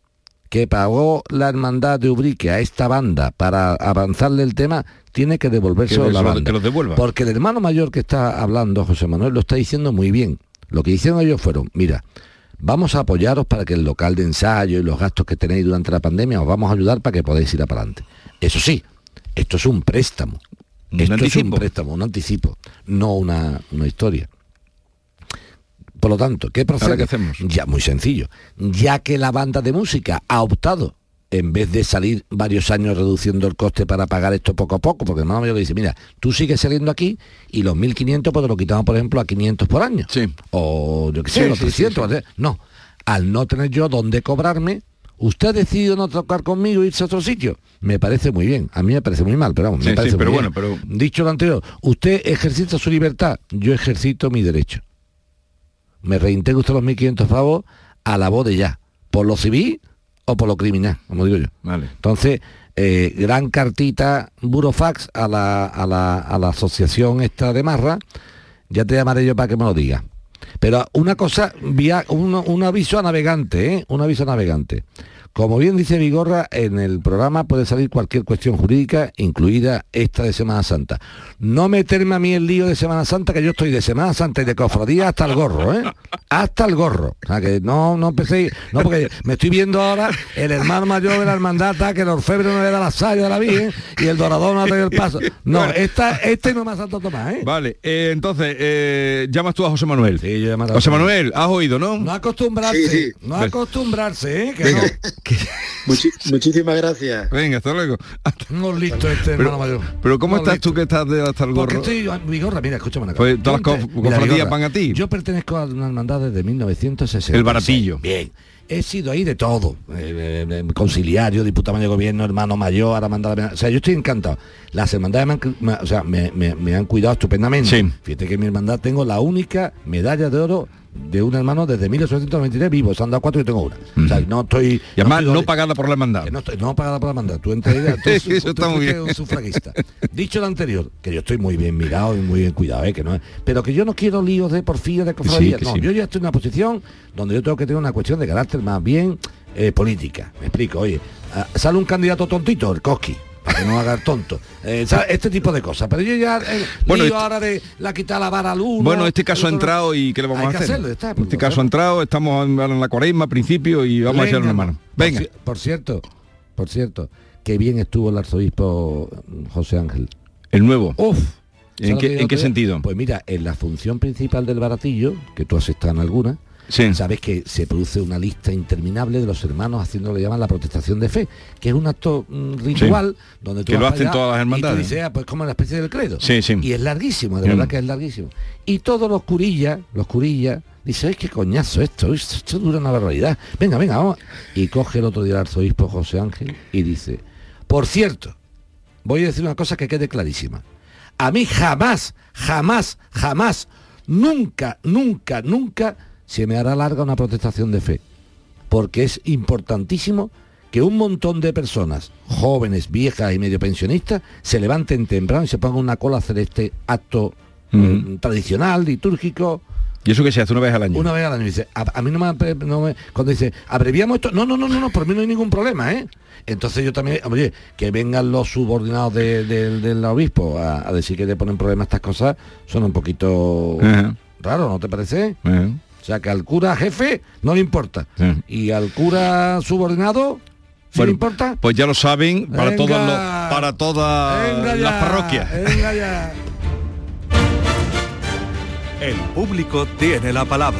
[0.49, 5.49] que pagó la hermandad de Ubrique a esta banda para avanzarle el tema, tiene que
[5.49, 6.43] devolverse Que a la banda.
[6.43, 6.95] que los devuelva.
[6.95, 10.39] Porque el hermano mayor que está hablando, José Manuel, lo está diciendo muy bien.
[10.69, 12.03] Lo que hicieron ellos fueron, mira,
[12.59, 15.91] vamos a apoyaros para que el local de ensayo y los gastos que tenéis durante
[15.91, 18.03] la pandemia os vamos a ayudar para que podáis ir para adelante.
[18.39, 18.83] Eso sí,
[19.35, 20.39] esto es un préstamo.
[20.91, 21.55] Un esto es un anticipo.
[21.57, 24.27] préstamo, un anticipo, no una, una historia.
[25.99, 26.85] Por lo tanto, ¿qué procede?
[26.91, 27.37] ¿Ahora qué hacemos?
[27.39, 28.27] Ya, muy sencillo.
[28.57, 30.95] Ya que la banda de música ha optado,
[31.31, 35.05] en vez de salir varios años reduciendo el coste para pagar esto poco a poco,
[35.05, 37.19] porque el hermano mayor le dice, mira, tú sigues saliendo aquí
[37.51, 40.07] y los 1.500 pues te lo quitamos, por ejemplo, a 500 por año.
[40.51, 42.09] O yo qué sé, Sí, los sí, 300.
[42.11, 42.23] sí, sí.
[42.37, 42.57] No,
[43.05, 44.81] al no tener yo dónde cobrarme,
[45.17, 47.57] usted ha decidido no tocar conmigo e irse a otro sitio.
[47.81, 48.69] Me parece muy bien.
[48.73, 50.77] A mí me parece muy mal, pero vamos, Sí, me parece sí, pero muy bueno,
[50.85, 50.97] bien.
[50.97, 54.81] Dicho lo anterior, usted ejercita su libertad, yo ejercito mi derecho.
[56.01, 57.65] Me reintegro usted los 1.500 pavos
[58.03, 58.79] a la voz de ya,
[59.11, 59.79] por lo civil
[60.31, 61.47] o por lo criminal, como digo yo.
[61.63, 61.89] Vale.
[61.95, 62.41] Entonces,
[62.75, 67.99] eh, gran cartita burofax a la, a, la, a la asociación esta de Marra,
[68.69, 70.03] ya te llamaré yo para que me lo diga.
[70.59, 73.85] Pero una cosa, vía, un, un aviso a navegante, ¿eh?
[73.87, 74.83] Un aviso a navegante.
[75.39, 80.33] Como bien dice Vigorra, en el programa puede salir cualquier cuestión jurídica, incluida esta de
[80.33, 80.99] Semana Santa.
[81.39, 84.41] No meterme a mí el lío de Semana Santa, que yo estoy de Semana Santa
[84.41, 85.83] y de cofradía hasta el gorro, ¿eh?
[86.29, 87.15] Hasta el gorro.
[87.23, 91.17] O sea, que no, no empecé, no, porque me estoy viendo ahora el hermano mayor
[91.17, 94.07] de la hermandad, que el orfebre no le da la saya de la Virgen y
[94.07, 95.19] el dorador no trae el paso.
[95.45, 97.41] No, esta, este no me ha Santo Tomás, ¿eh?
[97.45, 100.19] Vale, eh, entonces, eh, llamas tú a José Manuel.
[100.19, 101.97] Sí, yo a José Manuel, has oído, ¿no?
[101.97, 103.11] No acostumbrarse, Sí, sí.
[103.21, 104.53] no acostumbrarse, ¿eh?
[104.57, 105.28] Que.
[105.85, 107.29] Muchi- muchísimas gracias.
[107.29, 107.97] Venga, hasta luego.
[108.49, 109.81] No listo este Pero, hermano mayor.
[110.01, 110.69] pero ¿cómo No estás listo.
[110.69, 111.89] tú que estás de hasta el Porque gorro?
[111.91, 113.17] estoy, Vigorra, mira, escúchame una cosa.
[113.17, 114.93] Pues todas las cofradías van a ti.
[114.93, 117.37] Yo pertenezco a una hermandad desde 1960.
[117.37, 117.97] El baratillo.
[117.99, 118.31] Bien.
[118.71, 123.09] He sido ahí de todo, eh, eh, eh, conciliario, diputado de gobierno, hermano mayor, ahora
[123.09, 124.37] mandada, o sea, yo estoy encantado.
[124.73, 127.67] Las hermandades me han, me- o sea, me, me- me han cuidado estupendamente.
[127.67, 127.91] Sí.
[128.03, 131.87] Fíjate que en mi hermandad tengo la única medalla de oro de un hermano desde
[131.87, 133.75] 1893 vivo, se han dado cuatro y yo tengo una.
[133.75, 134.81] O sea, no estoy...
[134.95, 136.27] Y además no doble- pagada por la hermandad.
[136.31, 137.39] no, estoy- no pagada por la hermandad.
[137.39, 139.01] Tú entre ellas, tú, Eso tú está muy bien.
[139.01, 139.71] un sufragista.
[140.11, 142.93] Dicho lo anterior, que yo estoy muy bien mirado y muy bien cuidado, ¿eh?
[142.93, 145.57] que no es- pero que yo no quiero líos de porfía, de cofradía.
[145.57, 145.79] que no, sí.
[145.81, 146.81] yo ya estoy en una posición
[147.15, 149.17] donde yo tengo que tener una cuestión de carácter más bien
[149.55, 150.33] eh, política.
[150.39, 150.99] Me explico, oye,
[151.35, 153.15] ah, sale un candidato tontito, el Koski.
[153.43, 154.39] Para que no haga el tonto.
[154.63, 155.87] Eh, este tipo de cosas.
[155.87, 158.83] Pero yo ya eh, Bueno, este- ahora de la quitar la vara al uno.
[158.83, 160.71] Bueno, este caso ha entrado y ¿qué le vamos a que hacer?
[160.71, 164.27] hacerlo, está, este caso ha entrado, estamos en en la cuaresma, principio, y vamos a
[164.27, 164.77] echarle una mano.
[164.95, 165.21] Venga.
[165.43, 166.01] Por, cierto,
[166.55, 167.09] por cierto,
[167.43, 169.09] qué bien estuvo el arzobispo
[169.53, 170.09] José Ángel.
[170.51, 170.93] El nuevo.
[170.97, 171.17] Uf.
[171.17, 172.81] ¿En ¿Sabes lo qué, que en qué sentido?
[172.81, 176.37] Pues mira, en la función principal del baratillo, que tú has estado en alguna,
[176.69, 176.93] Sí.
[176.93, 180.47] sabes que se produce una lista interminable de los hermanos haciendo lo que llaman la
[180.47, 181.27] protestación de fe,
[181.59, 184.41] que es un acto mm, ritual donde tú Que lo hacen todas las y tú
[184.55, 184.77] hermandades.
[184.89, 186.19] dices, ah, pues como una especie del credo.
[186.19, 186.57] Sí, sí.
[186.61, 187.49] Y es larguísimo, de Mm.
[187.51, 188.29] verdad que es larguísimo.
[188.65, 192.13] Y todos los curillas, los curillas, dicen, ¡ay, qué coñazo esto!
[192.13, 193.37] Esto, esto dura una barbaridad.
[193.59, 194.17] Venga, venga, vamos.
[194.55, 197.19] Y coge el otro día el arzobispo José Ángel y dice,
[197.67, 198.35] por cierto,
[199.03, 200.63] voy a decir una cosa que quede clarísima.
[201.17, 203.67] A mí jamás, jamás, jamás,
[204.07, 205.95] nunca, nunca, nunca
[206.29, 208.01] se me hará larga una protestación de fe.
[208.69, 210.29] Porque es importantísimo
[210.69, 215.57] que un montón de personas, jóvenes, viejas y medio pensionistas, se levanten temprano y se
[215.57, 217.33] pongan una cola a hacer este acto
[217.73, 219.61] eh, tradicional, litúrgico,
[220.05, 220.99] Y eso que se hace una vez al año.
[220.99, 221.45] una vez al año.
[221.45, 224.55] Dice, a, a mí no me, apre- no me- Cuando dice, abreviamos esto, no, no,
[224.55, 226.07] no, no, no, por mí no hay ningún problema, ¿eh?
[226.45, 231.17] Entonces yo también, oye, que vengan los subordinados de- de- del obispo a, a decir
[231.17, 232.37] que le ponen problema a estas cosas,
[232.67, 234.15] son un poquito Ajá.
[234.41, 235.35] raro, ¿no te parece?
[236.09, 238.05] Sea, que al cura jefe no le importa.
[238.17, 238.33] Sí.
[238.47, 240.39] Y al cura subordinado,
[240.91, 241.55] ¿sí Bueno, le importa?
[241.59, 245.51] Pues ya lo saben para los- para todas las parroquias.
[245.51, 246.33] Venga ya.
[249.01, 250.79] El público tiene la palabra.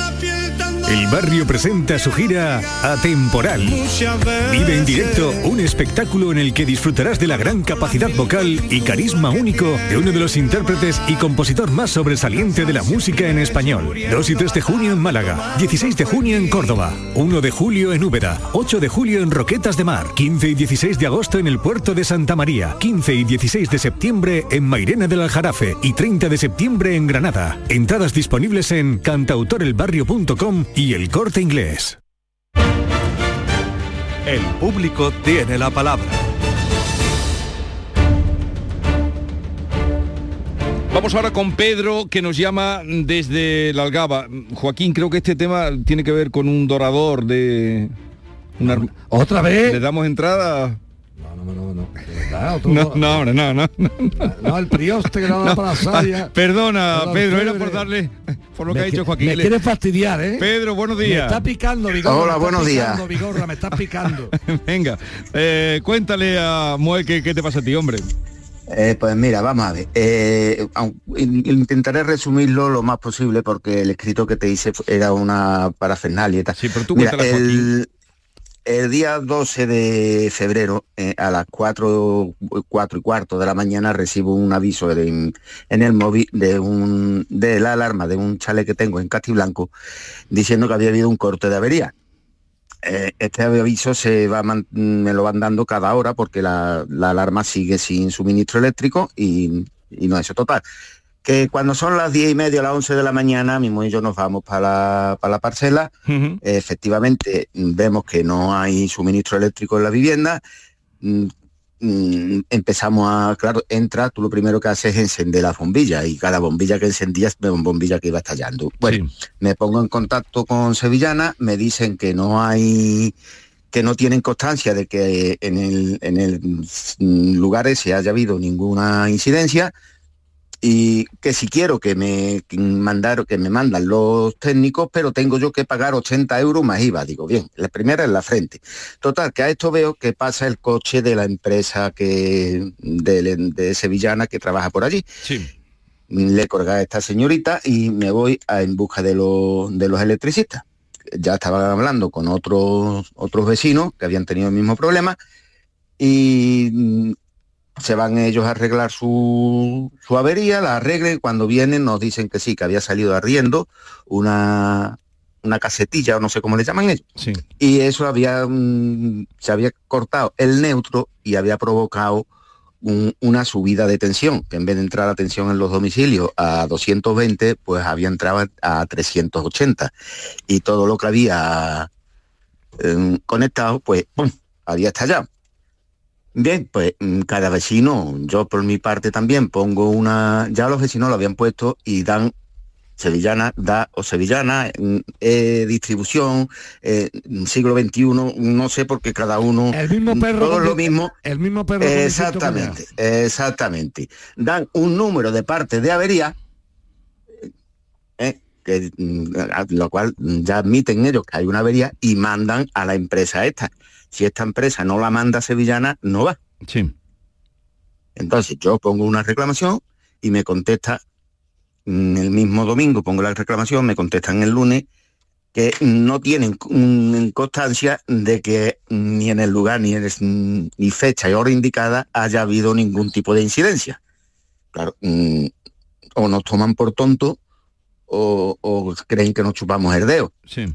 [0.91, 3.61] El barrio presenta su gira Atemporal.
[4.51, 8.81] Vive en directo un espectáculo en el que disfrutarás de la gran capacidad vocal y
[8.81, 13.39] carisma único de uno de los intérpretes y compositor más sobresaliente de la música en
[13.39, 13.95] español.
[14.11, 17.93] 2 y 3 de junio en Málaga, 16 de junio en Córdoba, 1 de julio
[17.93, 21.47] en Úbeda, 8 de julio en Roquetas de Mar, 15 y 16 de agosto en
[21.47, 25.93] el puerto de Santa María, 15 y 16 de septiembre en Mairena del Aljarafe y
[25.93, 27.57] 30 de septiembre en Granada.
[27.69, 31.99] Entradas disponibles en cantautorelbarrio.com y el corte inglés.
[34.25, 36.05] El público tiene la palabra.
[40.93, 44.27] Vamos ahora con Pedro, que nos llama desde la Algaba.
[44.53, 47.89] Joaquín, creo que este tema tiene que ver con un dorador de...
[48.59, 49.71] una- ¿Otra vez?
[49.73, 50.77] ¿Le damos entrada?
[51.21, 51.87] No, no, no, no.
[52.31, 53.69] verdad, No, no, hombre, no, no.
[53.77, 53.89] no.
[54.41, 55.55] No, el prioste que no No.
[55.55, 56.29] para la.
[56.29, 58.09] Perdona, Pedro, era por darle
[58.57, 59.27] por lo Me que ha dicho Joaquín.
[59.27, 60.37] Me Le- quiere fastidiar, ¿eh?
[60.39, 61.25] Pedro, buenos Me días.
[61.25, 62.15] está picando, Vigorra.
[62.15, 62.85] Hola, me está buenos días.
[62.91, 64.29] picando, Vigorra, me está picando.
[64.65, 64.97] Venga,
[65.33, 67.97] eh, cuéntale a Moe qué, qué te pasa a ti, hombre.
[68.73, 69.87] Eh, pues mira, vamos a ver.
[69.93, 70.65] Eh,
[71.17, 76.43] intentaré resumirlo lo más posible porque el escrito que te hice era una parafernalia y
[76.43, 76.55] tal.
[76.55, 77.89] Sí, pero tú Mira, cuéntale, el,
[78.65, 82.35] el día 12 de febrero, eh, a las 4,
[82.69, 85.33] 4 y cuarto de la mañana, recibo un aviso en
[85.69, 89.71] el móvil de, un, de la alarma de un chalet que tengo en Castiblanco
[90.29, 91.95] diciendo que había habido un corte de avería.
[92.83, 97.43] eh, este aviso se va me lo van dando cada hora porque la, la alarma
[97.43, 100.61] sigue sin suministro eléctrico y, y no eso total.
[101.23, 103.91] Que cuando son las 10 y media, las 11 de la mañana, mi mujer y
[103.91, 105.91] yo nos vamos para la, para la parcela.
[106.41, 110.41] Efectivamente, mm, vemos que no hay suministro eléctrico en la vivienda.
[110.99, 111.27] Mm,
[111.79, 116.17] mm, empezamos a, claro, entra, tú lo primero que haces es encender la bombilla y
[116.17, 118.71] cada bombilla que encendías era una bombilla que iba estallando.
[118.79, 119.07] Bueno,
[119.39, 123.13] me pongo en contacto con Sevillana, me dicen que no hay
[123.71, 129.09] que no tienen constancia de que en el, en el lugar ese haya habido ninguna
[129.09, 129.73] incidencia
[130.63, 135.39] y que si quiero que me que mandar, que me mandan los técnicos, pero tengo
[135.39, 137.03] yo que pagar 80 euros más IVA.
[137.03, 138.61] Digo, bien, la primera en la frente.
[138.99, 143.73] Total, que a esto veo que pasa el coche de la empresa que de, de
[143.73, 145.03] Sevillana que trabaja por allí.
[146.09, 149.99] Le colga a esta señorita y me voy a, en busca de los, de los
[149.99, 150.61] electricistas.
[151.17, 155.17] Ya estaba hablando con otros, otros vecinos que habían tenido el mismo problema
[155.97, 157.15] y
[157.81, 162.39] se van ellos a arreglar su, su avería, la arreglen, cuando vienen nos dicen que
[162.39, 163.67] sí, que había salido arriendo
[164.05, 164.99] una,
[165.43, 167.05] una casetilla o no sé cómo le llaman ellos.
[167.59, 172.27] Y eso había, mm, se había cortado el neutro y había provocado
[172.83, 176.31] un- una subida de tensión, que en vez de entrar la tensión en los domicilios
[176.35, 179.93] a 220, pues había entrado a 380.
[180.47, 181.91] Y todo lo que había
[182.79, 184.31] eh, conectado, pues ¡pum!
[184.65, 185.27] había estallado.
[186.33, 191.09] Bien, pues mm, cada vecino, yo por mi parte también pongo una, ya los vecinos
[191.09, 192.31] lo habían puesto y dan
[192.95, 196.47] sevillana, da o sevillana, mm, eh, distribución,
[196.81, 197.09] eh,
[197.47, 198.03] siglo XXI,
[198.37, 201.11] no sé porque cada uno, El mismo perro todo lo mismo.
[201.23, 201.85] El mismo perro.
[201.85, 204.07] Exactamente, exactamente.
[204.37, 206.35] Dan un número de parte de avería,
[208.17, 209.33] eh, que, mm,
[209.69, 213.45] lo cual mm, ya admiten ellos que hay una avería y mandan a la empresa
[213.45, 213.71] esta.
[214.09, 216.39] Si esta empresa no la manda a Sevillana, no va.
[216.67, 216.93] Sí.
[218.15, 219.79] Entonces yo pongo una reclamación
[220.21, 221.01] y me contesta
[221.85, 224.85] mm, el mismo domingo, pongo la reclamación, me contestan el lunes
[225.53, 226.53] que no tienen
[227.33, 232.07] constancia de que ni en el lugar ni en el- ni fecha y hora indicada
[232.13, 234.01] haya habido ningún tipo de incidencia.
[234.71, 234.95] Claro,
[236.15, 237.37] o nos toman por tonto
[238.11, 240.33] o, o creen que nos chupamos el dedo.
[240.45, 240.73] Sí.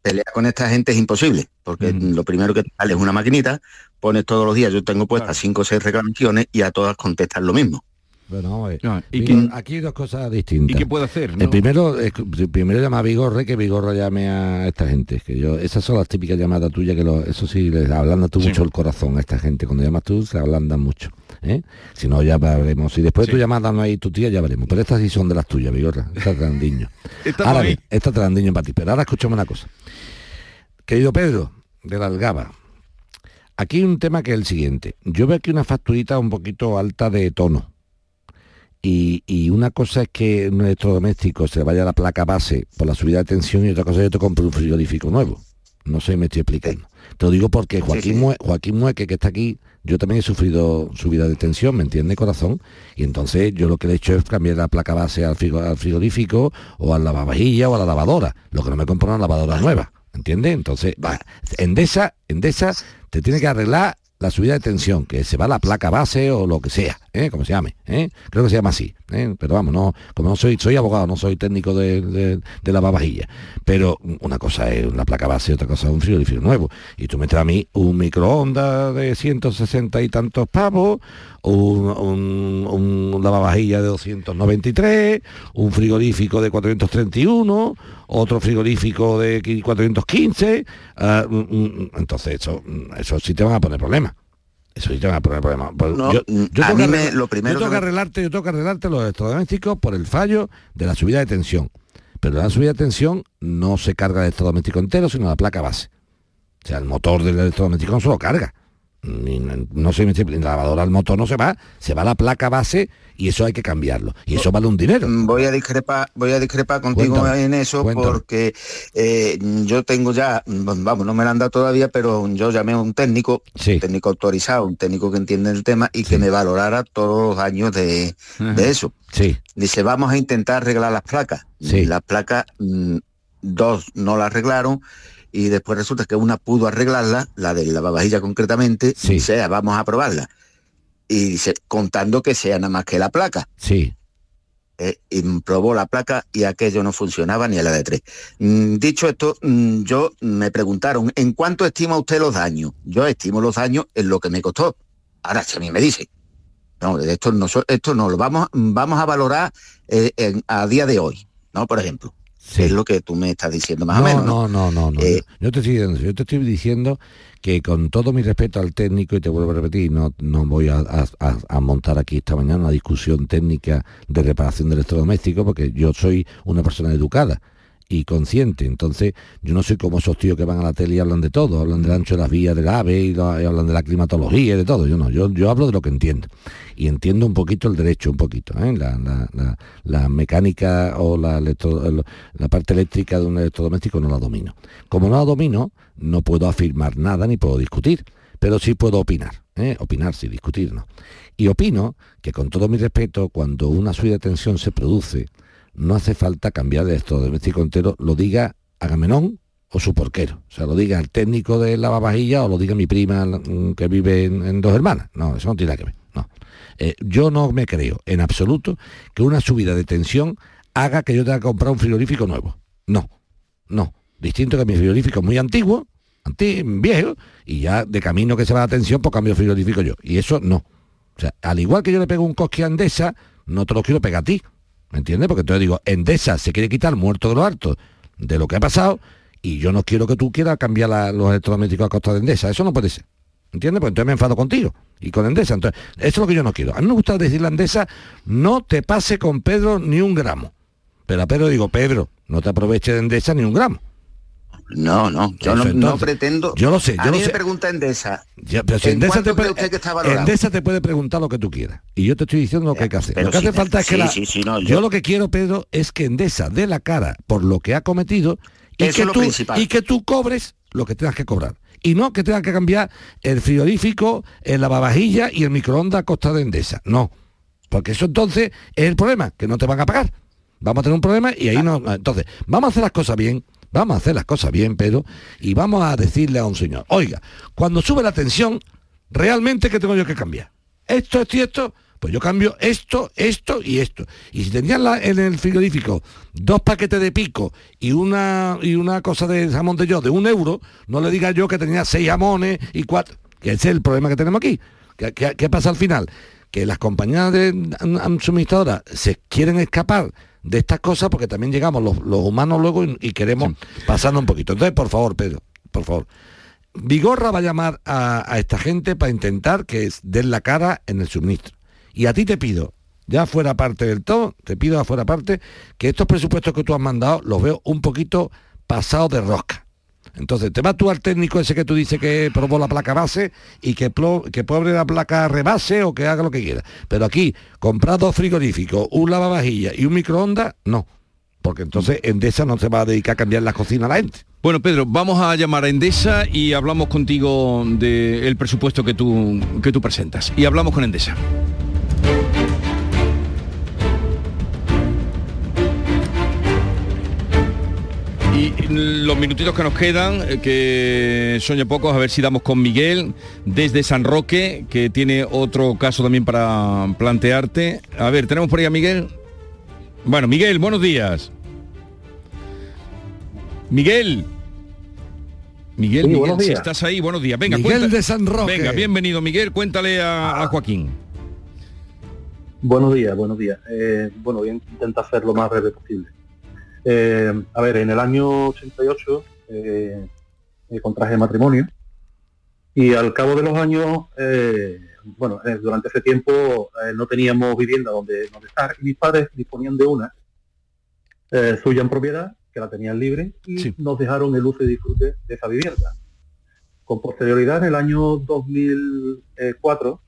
[0.00, 3.60] Pelear con esta gente es imposible, porque lo primero que te sale es una maquinita,
[3.98, 7.46] pones todos los días, yo tengo puestas cinco o seis reclamaciones y a todas contestan
[7.46, 7.84] lo mismo.
[8.28, 9.04] Bueno, vamos a ver.
[9.10, 10.74] ¿y Vigor- aquí hay dos cosas distintas.
[10.74, 11.30] ¿Y qué puede hacer?
[11.30, 11.50] El no?
[11.50, 15.20] primero, es que- primero llama a Vigorre, que Vigorra llame a esta gente.
[15.24, 18.40] Que yo, esas son las típicas llamadas tuyas que lo, eso sí les ablanda tú
[18.40, 19.66] mucho el corazón a esta gente.
[19.66, 21.10] Cuando llamas tú se ablandan mucho.
[21.40, 21.62] ¿eh?
[21.94, 22.92] Si no, ya veremos.
[22.92, 24.68] Si después tú llamas dando ahí tu tía, ya veremos.
[24.68, 26.10] Pero estas sí son de las tuyas, Vigorra.
[26.14, 26.90] Estas trandiño.
[27.44, 28.72] Ahora bien, esta trandiño para ti.
[28.74, 29.68] Pero ahora escuchame una cosa.
[30.84, 31.50] Querido Pedro,
[31.82, 32.52] de la Algaba.
[33.56, 34.96] Aquí hay un tema que es el siguiente.
[35.04, 37.72] Yo veo aquí una facturita un poquito alta de tono.
[38.90, 42.86] Y, y una cosa es que nuestro doméstico se le vaya la placa base por
[42.86, 45.42] la subida de tensión y otra cosa es que yo te compro un frigorífico nuevo.
[45.84, 46.88] No sé si me estoy explicando.
[47.18, 50.90] Te lo digo porque Joaquín, Mue- Joaquín Mueque, que está aquí, yo también he sufrido
[50.94, 52.62] subida de tensión, ¿me entiende, corazón?
[52.96, 55.60] Y entonces yo lo que le he hecho es cambiar la placa base al, frigo-
[55.62, 58.34] al frigorífico o al lavavajilla o a la lavadora.
[58.52, 60.54] Lo que no me compro una lavadora nueva, ¿entiendes?
[60.54, 61.18] Entonces, va,
[61.58, 62.72] Endesa, Endesa
[63.10, 66.46] te tiene que arreglar la subida de tensión, que se va la placa base o
[66.46, 67.30] lo que sea, ¿eh?
[67.30, 68.10] como se llame, ¿eh?
[68.30, 69.34] creo que se llama así, ¿eh?
[69.38, 73.28] pero vamos, no, como no soy, soy abogado, no soy técnico de, de, de lavavajilla,
[73.64, 77.18] pero una cosa es la placa base otra cosa es un frigorífico nuevo, y tú
[77.18, 81.00] me traes a mí un microondas de 160 y tantos pavos,
[81.42, 85.20] un, un, un lavavajilla de 293,
[85.54, 87.74] un frigorífico de 431,
[88.08, 90.64] otro frigorífico de 415,
[90.96, 92.62] ah, mm, mm, entonces eso,
[92.96, 94.14] eso sí te van a poner problemas.
[94.78, 95.70] Eso sí te van a poner problemas.
[95.76, 97.76] Pues No, yo, yo a tengo mí que me- arreglar- lo primero yo tengo que
[97.76, 101.70] arreglarte, yo tengo que arreglarte los electrodomésticos por el fallo de la subida de tensión.
[102.20, 105.88] Pero la subida de tensión no se carga el electrodoméstico entero, sino la placa base.
[106.64, 108.54] O sea, el motor del electrodoméstico no se lo carga.
[109.02, 113.28] No estoy- la lavadora, el motor no se va, se va la placa base y
[113.28, 114.14] eso hay que cambiarlo.
[114.26, 115.06] Y eso vale un dinero.
[115.08, 118.06] Voy a discrepar, voy a discrepar contigo Cuéntame, en eso cuéntame.
[118.06, 118.54] porque
[118.94, 122.72] eh, yo tengo ya, mm, vamos, no me lo han dado todavía, pero yo llamé
[122.72, 123.42] a un técnico,
[123.74, 127.44] un técnico autorizado, un técnico que entiende el tema y que me valorara todos los
[127.44, 128.92] años de, de eso.
[129.12, 129.36] Sí.
[129.54, 131.46] Dice, vamos a intentar arreglar las placas.
[131.86, 132.96] Las placas, mm,
[133.42, 134.80] dos no la arreglaron
[135.32, 139.76] y después resulta que una pudo arreglarla, la de la lavavajilla concretamente, y sea, vamos
[139.78, 140.28] a probarla.
[141.08, 143.48] Y dice, contando que sea nada más que la placa.
[143.56, 143.94] Sí.
[144.80, 148.02] eh, y probó la placa y aquello no funcionaba ni a la de tres.
[148.38, 152.70] Mm, dicho esto, mm, yo me preguntaron, ¿en cuánto estima usted los daños?
[152.84, 154.76] Yo estimo los daños en lo que me costó.
[155.24, 156.08] Ahora, si a mí me dice,
[156.80, 159.52] no, esto no, esto no lo vamos, vamos a valorar
[159.88, 161.66] eh, en- a día de hoy, ¿no?
[161.66, 162.14] Por ejemplo.
[162.56, 164.24] Es lo que tú me estás diciendo más no, o menos.
[164.24, 165.00] no, no, no, no.
[165.00, 166.98] Eh, yo, te estoy diciendo, yo te estoy diciendo
[167.40, 170.68] que con todo mi respeto al técnico, y te vuelvo a repetir, no, no voy
[170.68, 170.84] a-
[171.48, 176.26] a montar aquí esta mañana una discusión técnica de reparación de electrodomésticos, porque yo soy
[176.44, 177.40] una persona educada
[177.88, 178.66] y consciente.
[178.66, 181.30] Entonces, yo no soy como esos tíos que van a la tele y hablan de
[181.30, 184.56] todo, hablan del ancho de las vías del ave y, hablan de la climatología y
[184.58, 184.86] de todo.
[184.86, 186.28] Yo no, yo, yo hablo de lo que entiendo.
[186.76, 188.76] Y entiendo un poquito el derecho, un poquito, ¿eh?
[188.76, 194.54] la, la- la- mecánica o la, la parte eléctrica de un electrodoméstico no la domino.
[194.88, 198.04] Como no la domino, no puedo afirmar nada ni puedo discutir,
[198.38, 199.42] pero sí puedo opinar.
[199.56, 199.76] ¿eh?
[199.80, 200.72] Opinar, sí, discutir.
[201.36, 205.26] Y opino que con todo mi respeto, cuando una subida de tensión se produce,
[205.78, 209.38] no hace falta cambiar de electrodoméstico entero, lo diga Agamenón
[209.70, 210.42] o su porquero.
[210.48, 213.88] O sea, lo diga el técnico de lavavajilla o lo diga mi prima mm, que
[213.88, 215.08] vive en, Dos Hermanas.
[215.14, 215.94] No, eso no tiene nada que ver.
[216.14, 216.28] No.
[216.78, 218.78] Eh, yo no me creo en absoluto
[219.14, 220.36] que una subida de tensión
[220.74, 222.56] haga que yo tenga que comprar un frigorífico nuevo.
[222.86, 223.08] No,
[223.68, 223.92] no.
[224.18, 225.86] Distinto que mi frigorífico es muy antiguo,
[226.24, 227.14] anti- viejo,
[227.44, 229.94] y ya de camino que se va la tensión, pues cambio frigorífico yo.
[230.02, 230.56] Y eso no.
[230.56, 233.14] O sea, al igual que yo le pego un cosque a Endesa,
[233.46, 234.40] no te lo quiero pegar a ti.
[234.90, 235.28] ¿Me entiendes?
[235.28, 237.76] Porque entonces digo, Endesa se quiere quitar muerto de lo harto
[238.16, 238.98] de lo que ha pasado
[239.42, 242.50] y yo no quiero que tú quieras cambiar la- los electrodomésticos a costa de Endesa.
[242.50, 243.04] Eso no puede ser.
[243.52, 243.80] ¿Entiendes?
[243.80, 245.54] Pues entonces me enfado contigo y con Endesa.
[245.54, 246.74] Entonces, eso es lo que yo no quiero.
[246.76, 247.88] A mí me gusta decirle a Endesa,
[248.26, 250.52] no te pase con Pedro ni un gramo.
[251.06, 253.80] Pero a Pedro digo, Pedro, no te aproveches de Endesa ni un gramo.
[254.70, 256.54] No, no, yo no, no pretendo.
[256.56, 257.30] Yo lo sé, A yo mí lo me sé.
[257.30, 258.24] pregunta Endesa.
[258.36, 260.20] Ya, pero si ¿En Endesa te, puede, cree usted que está valorado?
[260.20, 261.80] Endesa te puede preguntar lo que tú quieras.
[261.94, 263.14] Y yo te estoy diciendo lo que hay que hacer.
[263.14, 264.68] pero Lo que si hace falta es que sí, la- sí, sí, no, yo...
[264.68, 267.80] yo- lo que quiero, Pedro, es que Endesa dé la cara por lo que ha
[267.80, 268.38] cometido
[268.76, 269.60] y, Eso que tú, principal.
[269.60, 271.54] y que tú cobres lo que tengas que cobrar.
[271.82, 272.90] Y no que tengas que cambiar
[273.22, 276.80] el frigorífico, el lavavajilla y el microondas a costa de Endesa.
[276.84, 277.10] No.
[277.70, 280.12] Porque eso entonces es el problema, que no te van a pagar.
[280.60, 281.80] Vamos a tener un problema y ahí no.
[281.94, 285.04] Entonces, vamos a hacer las cosas bien, vamos a hacer las cosas bien, pero,
[285.40, 287.20] y vamos a decirle a un señor, oiga,
[287.54, 288.60] cuando sube la tensión,
[289.10, 290.50] realmente qué tengo yo que cambiar.
[290.86, 294.06] Esto, esto y esto, pues yo cambio esto, esto y esto.
[294.32, 296.02] Y si tenían la- en el frigorífico
[296.32, 300.26] dos paquetes de pico y una y una cosa de jamón de yo de un
[300.26, 303.16] euro, no le diga yo que tenía seis jamones y cuatro.
[303.40, 304.58] Que ese es el problema que tenemos aquí.
[304.96, 306.10] ¿Qué, pasa al final?
[306.50, 307.52] Que las compañías de
[308.20, 310.10] suministradoras se quieren escapar
[310.42, 313.54] de estas cosas porque también llegamos los, los humanos luego y, y queremos
[313.86, 314.52] pasarnos un poquito.
[314.52, 316.06] Entonces, por favor, Pedro, por favor.
[316.74, 321.00] Vigorra va a llamar a, a esta gente para intentar que den la cara en
[321.00, 321.56] el suministro.
[321.92, 322.74] Y a ti te pido,
[323.06, 325.40] ya fuera parte del todo, te pido afuera parte,
[325.78, 328.30] que estos presupuestos que tú has mandado los veo un poquito
[328.66, 329.66] pasados de rosca.
[330.14, 333.32] Entonces, te vas tú al técnico ese que tú dices que probó la placa base
[333.60, 333.92] y que,
[334.32, 336.64] que pobre la placa rebase o que haga lo que quiera.
[336.88, 340.86] Pero aquí, comprar dos frigoríficos, un lavavajilla y un microondas, no.
[341.42, 344.20] Porque entonces Endesa no se va a dedicar a cambiar la cocina a la gente.
[344.42, 349.72] Bueno, Pedro, vamos a llamar a Endesa y hablamos contigo del presupuesto que tú, que
[349.72, 350.32] tú presentas.
[350.36, 351.16] Y hablamos con Endesa.
[358.38, 362.42] Y los minutitos que nos quedan, eh, que son ya pocos, a ver si damos
[362.42, 363.12] con Miguel
[363.44, 367.80] desde San Roque, que tiene otro caso también para plantearte.
[367.98, 369.08] A ver, ¿tenemos por ahí a Miguel?
[370.04, 371.32] Bueno, Miguel, buenos días.
[373.70, 374.24] Miguel.
[375.76, 377.38] Miguel, Sí, Miguel, si estás ahí, buenos días.
[377.40, 378.52] Venga, Miguel cuenta- de San Roque.
[378.56, 379.50] Venga, bienvenido, Miguel.
[379.50, 380.90] Cuéntale a, a Joaquín.
[382.62, 383.58] Buenos días, buenos días.
[383.70, 386.06] Eh, bueno, voy a intentar ser lo más breve posible.
[386.90, 390.08] Eh, a ver, en el año 88 eh,
[390.70, 391.66] eh, contraje matrimonio
[392.74, 398.28] y al cabo de los años, eh, bueno, durante ese tiempo no teníamos vivienda donde,
[398.28, 400.14] donde estar y mis padres disponían de una
[401.62, 405.34] suya en propiedad, que la tenían libre, y nos dejaron el uso y disfrute de
[405.34, 405.94] esa vivienda.
[406.84, 410.00] Con posterioridad, en el año 2004,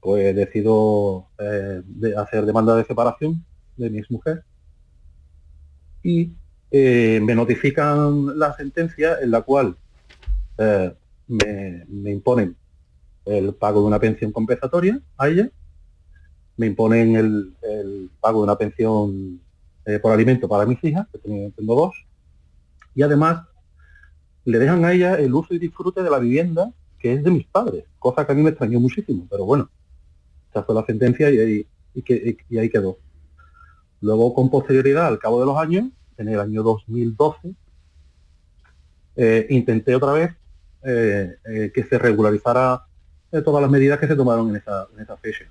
[0.00, 3.44] pues decido de hacer demanda de separación
[3.76, 4.44] de mi exmujer
[6.02, 6.32] y
[6.70, 9.76] eh, me notifican la sentencia en la cual
[10.58, 10.94] eh,
[11.28, 12.56] me, me imponen
[13.24, 15.50] el pago de una pensión compensatoria a ella,
[16.56, 19.40] me imponen el, el pago de una pensión
[19.86, 21.94] eh, por alimento para mis hijas, que tengo, dos,
[22.94, 23.46] y además
[24.44, 27.46] le dejan a ella el uso y disfrute de la vivienda que es de mis
[27.46, 29.70] padres, cosa que a mí me extrañó muchísimo, pero bueno,
[30.50, 31.66] esa fue la sentencia y ahí,
[32.48, 32.98] y ahí quedó.
[34.00, 37.54] Luego, con posterioridad, al cabo de los años, en el año 2012,
[39.16, 40.30] eh, intenté otra vez
[40.82, 42.86] eh, eh, que se regularizara
[43.44, 45.44] todas las medidas que se tomaron en esa, fecha.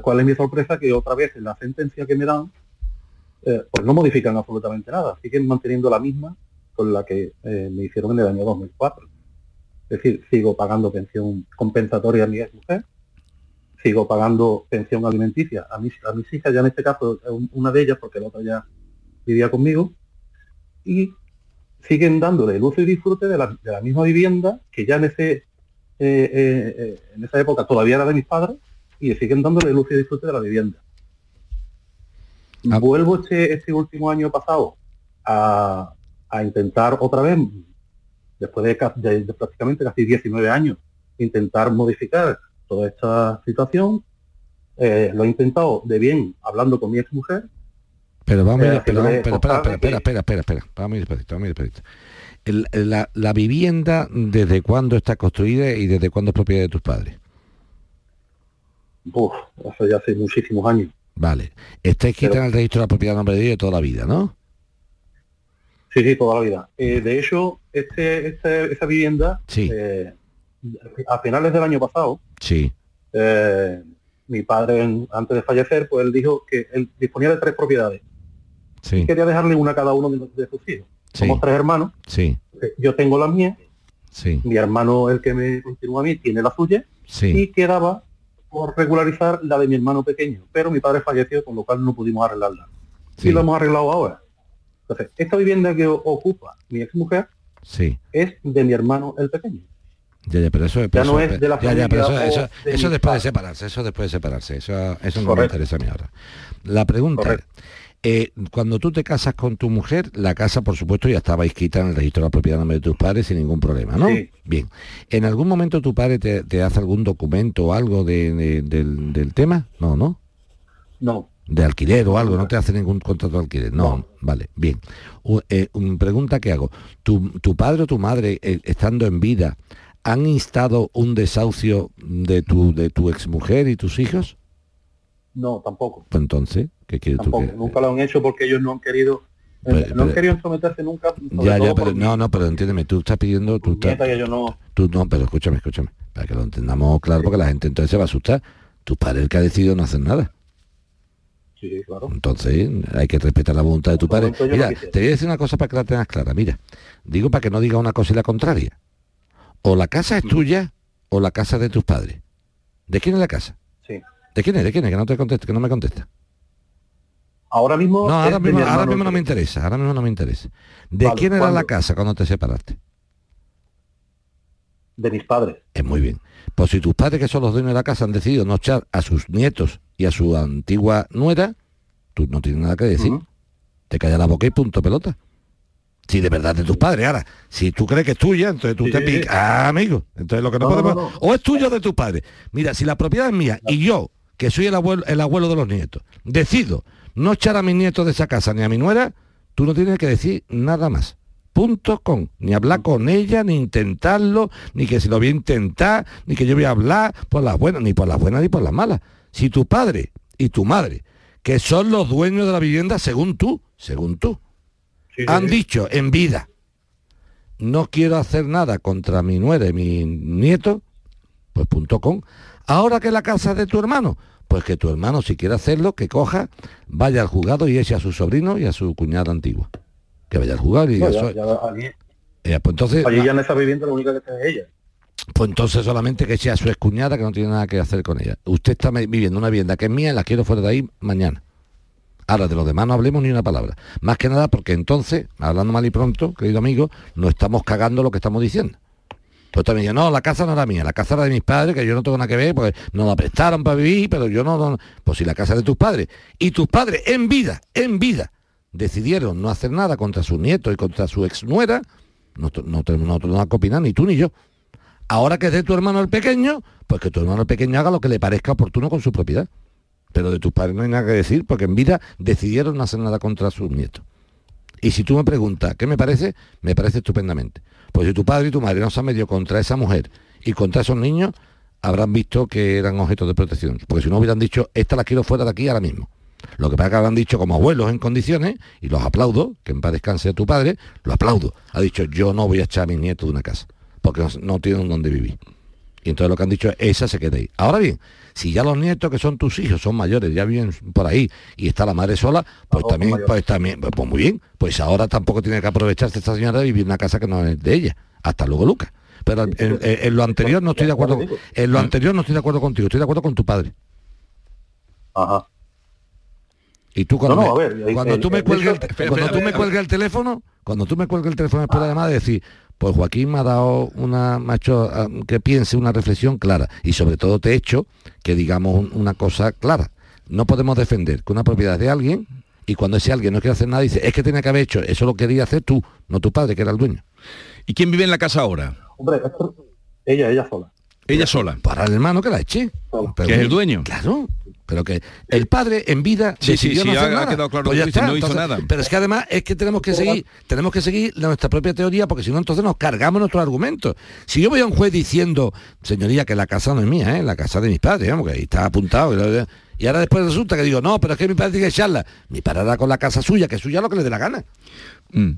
[0.00, 0.78] ¿Cuál es mi sorpresa?
[0.78, 2.50] Que otra vez en la sentencia que me dan,
[3.42, 6.34] pues no modifican absolutamente nada, siguen manteniendo la misma
[6.74, 9.06] con la que me hicieron en el año 2004.
[9.90, 12.86] Es decir, sigo pagando pensión compensatoria a mi ex mujer,
[13.82, 17.18] sigo pagando pensión alimenticia a mis, a mis hijas, ya en este caso
[17.52, 18.64] una de ellas, porque la otra ya
[19.26, 19.92] vivía conmigo,
[20.84, 21.12] y
[21.86, 25.44] siguen dándole el uso y disfrute de la, misma vivienda que ya en ese eh,
[25.98, 28.56] eh, eh, en esa época todavía era de mis padres
[28.98, 30.78] y siguen dándole el uso y disfrute de la vivienda.
[32.70, 32.78] Ah.
[32.78, 34.76] Vuelvo este, este último año pasado
[35.24, 35.94] a,
[36.44, 37.38] intentar otra vez,
[38.38, 40.78] después de, prácticamente casi 19 años,
[41.18, 42.38] intentar modificar
[42.74, 44.02] toda esta situación.
[44.78, 47.44] lo he intentado de bien hablando con mi ex mujer,
[48.24, 49.36] pero vamos a ir, espera, espera,
[49.96, 51.88] espera, espera, espera, vamos a ir despacito, vamos a ir despacito.
[52.44, 56.80] El, la, la, vivienda, ¿desde cuándo está construida y desde cuándo es propiedad de tus
[56.80, 57.18] padres?
[59.12, 59.32] Uf,
[59.68, 60.90] hace ya hace muchísimos años.
[61.14, 61.52] Vale.
[61.82, 64.06] Está escrita en el registro de la propiedad de nombre de Dios toda la vida,
[64.06, 64.34] ¿no?
[65.92, 66.68] Sí, sí, toda la vida.
[66.78, 69.68] Eh, de hecho, este, este, esa vivienda, sí.
[69.72, 70.14] Eh,
[71.08, 72.72] a finales del año pasado, sí.
[73.12, 73.82] Eh,
[74.28, 78.00] mi padre, antes de fallecer, pues él dijo que él disponía de tres propiedades
[78.82, 80.86] quería dejarle una a cada uno de, sus hijos.
[81.12, 81.92] Somos tres hermanos.
[82.06, 82.38] Sí.
[82.78, 83.56] Yo tengo la mía.
[84.10, 84.40] Sí.
[84.44, 86.84] Mi hermano, el que me continúa a mí, tiene la suya.
[87.20, 88.04] Y quedaba
[88.48, 90.44] por regularizar la de mi hermano pequeño.
[90.52, 92.68] Pero mi padre falleció, con lo cual no pudimos arreglarla.
[93.16, 93.28] Sí.
[93.28, 94.20] Y lo hemos arreglado ahora.
[94.82, 97.28] Entonces, esta vivienda que ocupa mi ex mujer
[97.62, 97.98] sí.
[98.12, 99.62] es de mi hermano el pequeño.
[100.26, 103.14] Ya, ya, pero eso, ya no es de la ya, ya, pero eso, eso, después
[103.14, 106.10] de separarse, eso después de separarse, eso, eso no me interesa a mí ahora.
[106.64, 107.40] La pregunta es,
[108.04, 111.78] eh, cuando tú te casas con tu mujer, la casa, por supuesto, ya estaba inscrita
[111.80, 114.08] en el registro de la propiedad de tus padres sin ningún problema, ¿no?
[114.44, 114.68] Bien.
[115.08, 119.68] ¿En algún momento tu padre te, hace algún documento o algo del, tema?
[119.78, 120.18] No, ¿no?
[120.98, 121.28] No.
[121.46, 123.72] De alquiler o algo, no te hace ningún contrato de alquiler.
[123.72, 124.80] No, vale, bien.
[125.48, 126.72] Eh, una pregunta que hago.
[127.04, 129.56] ¿Tu, padre o tu madre, eh, estando en vida,
[130.04, 134.36] han instado un desahucio de tu, de tu exmujer y tus hijos?
[135.34, 136.06] No, tampoco.
[136.08, 137.52] Pues entonces, ¿qué quieres tú que...
[137.52, 139.22] Nunca lo han hecho porque ellos no han querido
[139.64, 141.14] eh, no han querido someterse nunca.
[141.30, 144.58] Ya, ya, pero no, no, pero entiéndeme, tú estás pidiendo, tú estás, yo no.
[144.74, 147.96] Tú no, pero escúchame, escúchame, para que lo entendamos claro, porque la gente entonces se
[147.96, 148.42] va a asustar.
[148.82, 150.32] Tu padre el que ha decidido no hacer nada.
[151.60, 152.08] Sí, claro.
[152.12, 154.32] Entonces hay que respetar la voluntad de tu padre.
[154.50, 156.34] Mira, te voy a decir una cosa para que la tengas clara.
[156.34, 156.58] Mira,
[157.04, 158.76] digo para que no diga una cosa y la contraria.
[159.62, 160.28] O la casa es mm.
[160.28, 160.72] tuya
[161.08, 162.20] o la casa de tus padres.
[162.86, 163.56] ¿De quién es la casa?
[164.34, 164.64] ¿De quién es?
[164.64, 164.90] ¿De quién es?
[164.90, 166.08] Que no te conteste, que no me contesta.
[167.50, 168.08] Ahora mismo.
[168.08, 170.48] No, ahora mismo, no me interesa, ahora mismo no me interesa.
[170.90, 172.78] ¿De quién era la casa cuando te separaste?
[174.96, 175.58] De mis padres.
[175.74, 176.18] Es muy bien.
[176.54, 178.86] Pues si tus padres, que son los dueños de la casa, han decidido no echar
[178.90, 181.54] a sus nietos y a su antigua nuera,
[182.14, 183.12] tú no tienes nada que decir.
[183.88, 185.18] Te calla la boca y punto pelota.
[186.08, 187.06] Si de verdad de tus padres.
[187.06, 189.34] Ahora, si tú crees que es tuya, entonces tú te picas.
[189.34, 190.04] Ah, amigo.
[190.16, 191.12] Entonces lo que no, podemos.
[191.20, 192.22] o es tuyo de tus padres.
[192.50, 195.56] Mira, si la propiedad es mía y yo que soy el abuelo, el abuelo de
[195.56, 196.84] los nietos, decido
[197.14, 199.14] no echar a mis nietos de esa casa ni a mi nuera,
[199.54, 201.16] tú no tienes que decir nada más.
[201.52, 202.30] Punto con.
[202.38, 206.46] Ni hablar con ella, ni intentarlo, ni que si lo voy a intentar, ni que
[206.46, 209.00] yo voy a hablar por las buenas, ni por las buenas ni por las malas.
[209.32, 211.04] Si tu padre y tu madre,
[211.42, 214.38] que son los dueños de la vivienda según tú, según tú,
[215.26, 216.48] han dicho en vida,
[217.58, 220.82] no quiero hacer nada contra mi nuera y mi nieto,
[221.52, 222.24] pues punto con.
[222.66, 224.16] Ahora que la casa es de tu hermano,
[224.48, 226.48] pues que tu hermano, si quiere hacerlo, que coja,
[226.86, 229.70] vaya al juzgado y eche a su sobrino y a su cuñada antigua.
[230.28, 231.10] Que vaya al juzgado y diga,
[232.60, 234.66] pues entonces, allí ya en esa vivienda la única que tiene ella.
[235.32, 238.20] Pues entonces solamente que eche a su excuñada que no tiene nada que hacer con
[238.20, 238.36] ella.
[238.44, 241.42] Usted está viviendo una vivienda que es mía y la quiero fuera de ahí mañana.
[242.26, 243.76] Ahora, de los demás no hablemos ni una palabra.
[244.00, 248.10] Más que nada porque entonces, hablando mal y pronto, querido amigo, no estamos cagando lo
[248.10, 248.78] que estamos diciendo.
[249.52, 251.74] Pues también yo, no, la casa no era mía, la casa era de mis padres,
[251.74, 254.42] que yo no tengo nada que ver, pues nos la prestaron para vivir, pero yo
[254.42, 256.08] no, Pues si la casa es de tus padres.
[256.38, 258.32] Y tus padres, en vida, en vida,
[258.72, 261.82] decidieron no hacer nada contra sus nietos y contra su ex nuera,
[262.36, 264.32] no, no, no, no opinar ni tú ni yo.
[265.06, 267.90] Ahora que es de tu hermano el pequeño, pues que tu hermano el pequeño haga
[267.90, 269.48] lo que le parezca oportuno con su propiedad.
[270.12, 273.00] Pero de tus padres no hay nada que decir, porque en vida decidieron no hacer
[273.00, 274.04] nada contra sus nietos.
[274.80, 276.34] Y si tú me preguntas, ¿qué me parece?
[276.60, 277.62] Me parece estupendamente.
[277.92, 280.10] Pues si tu padre y tu madre no se han metido contra esa mujer
[280.44, 281.32] y contra esos niños,
[281.82, 283.78] habrán visto que eran objetos de protección.
[283.86, 286.08] Porque si no hubieran dicho, esta la quiero fuera de aquí ahora mismo.
[286.58, 289.72] Lo que pasa es que habrán dicho como abuelos en condiciones, y los aplaudo, que
[289.72, 291.54] en paz descanse a tu padre, lo aplaudo.
[291.72, 293.66] Ha dicho, yo no voy a echar a mis nietos de una casa,
[294.00, 295.38] porque no, tienen donde vivir.
[296.04, 297.48] Y entonces lo que han dicho es, esa se queda ahí.
[297.56, 298.00] Ahora bien,
[298.34, 301.68] si ya los nietos que son tus hijos son mayores, ya viven por ahí y
[301.68, 305.42] está la madre sola, pues también, pues también, pues, pues muy bien, pues ahora tampoco
[305.42, 307.96] tiene que aprovecharse esta señora de vivir en una casa que no es de ella.
[308.22, 308.92] Hasta luego, Lucas.
[309.24, 311.20] Pero en, en- en lo anterior no estoy de acuerdo.
[311.54, 313.72] En lo anterior no estoy de acuerdo contigo, estoy de acuerdo con tu padre.
[315.14, 315.46] Ajá.
[316.94, 318.78] Y tú cuando, No, no, me- ver, cuando el- tú me el- cuelgues el,
[319.88, 322.42] teléfono, cuando tú me cuelgues el teléfono después de la llamada, decir,
[322.78, 326.68] pues Joaquín me ha dado una, me ha hecho ah, que piense una reflexión clara
[326.82, 327.86] y sobre todo te he hecho
[328.22, 329.90] que digamos un- una cosa clara.
[330.28, 332.26] No podemos defender que una propiedad es de alguien
[332.66, 334.80] y cuando ese alguien no quiere hacer nada dice, es que tenía que haber hecho,
[334.80, 337.04] eso lo quería hacer tú, no tu padre, que era el dueño.
[337.66, 338.76] ¿Y quién vive en la casa ahora?
[338.96, 339.20] Hombre,
[340.06, 340.72] ella, ella sola.
[341.08, 341.58] Ella sola.
[341.62, 342.70] Para el hermano que la eche.
[343.16, 343.82] Que es el dueño.
[343.84, 344.28] Claro.
[344.72, 347.28] Pero que el padre en vida Sí, decidió sí, no hacer ha- ha nada.
[347.28, 348.64] quedado claro Pues lo ya que dice, está, no hizo entonces- nada.
[348.66, 352.06] Pero es que además es que tenemos que seguir, tenemos que seguir nuestra propia teoría,
[352.06, 353.94] porque si no entonces nos cargamos nuestros argumentos.
[354.24, 355.52] Si yo voy a un juez diciendo,
[355.82, 357.22] señoría, que la casa no es mía, ¿eh?
[357.22, 359.12] la casa de mis padres, vamos, que ahí está apuntado.
[359.12, 359.46] y-
[359.78, 362.06] Y ahora después resulta que digo, no, pero es que mi padre tiene que echarla.
[362.28, 364.18] Mi padre hará con la casa suya, que es suya lo que le dé la
[364.18, 364.44] gana.
[365.10, 365.32] Mm.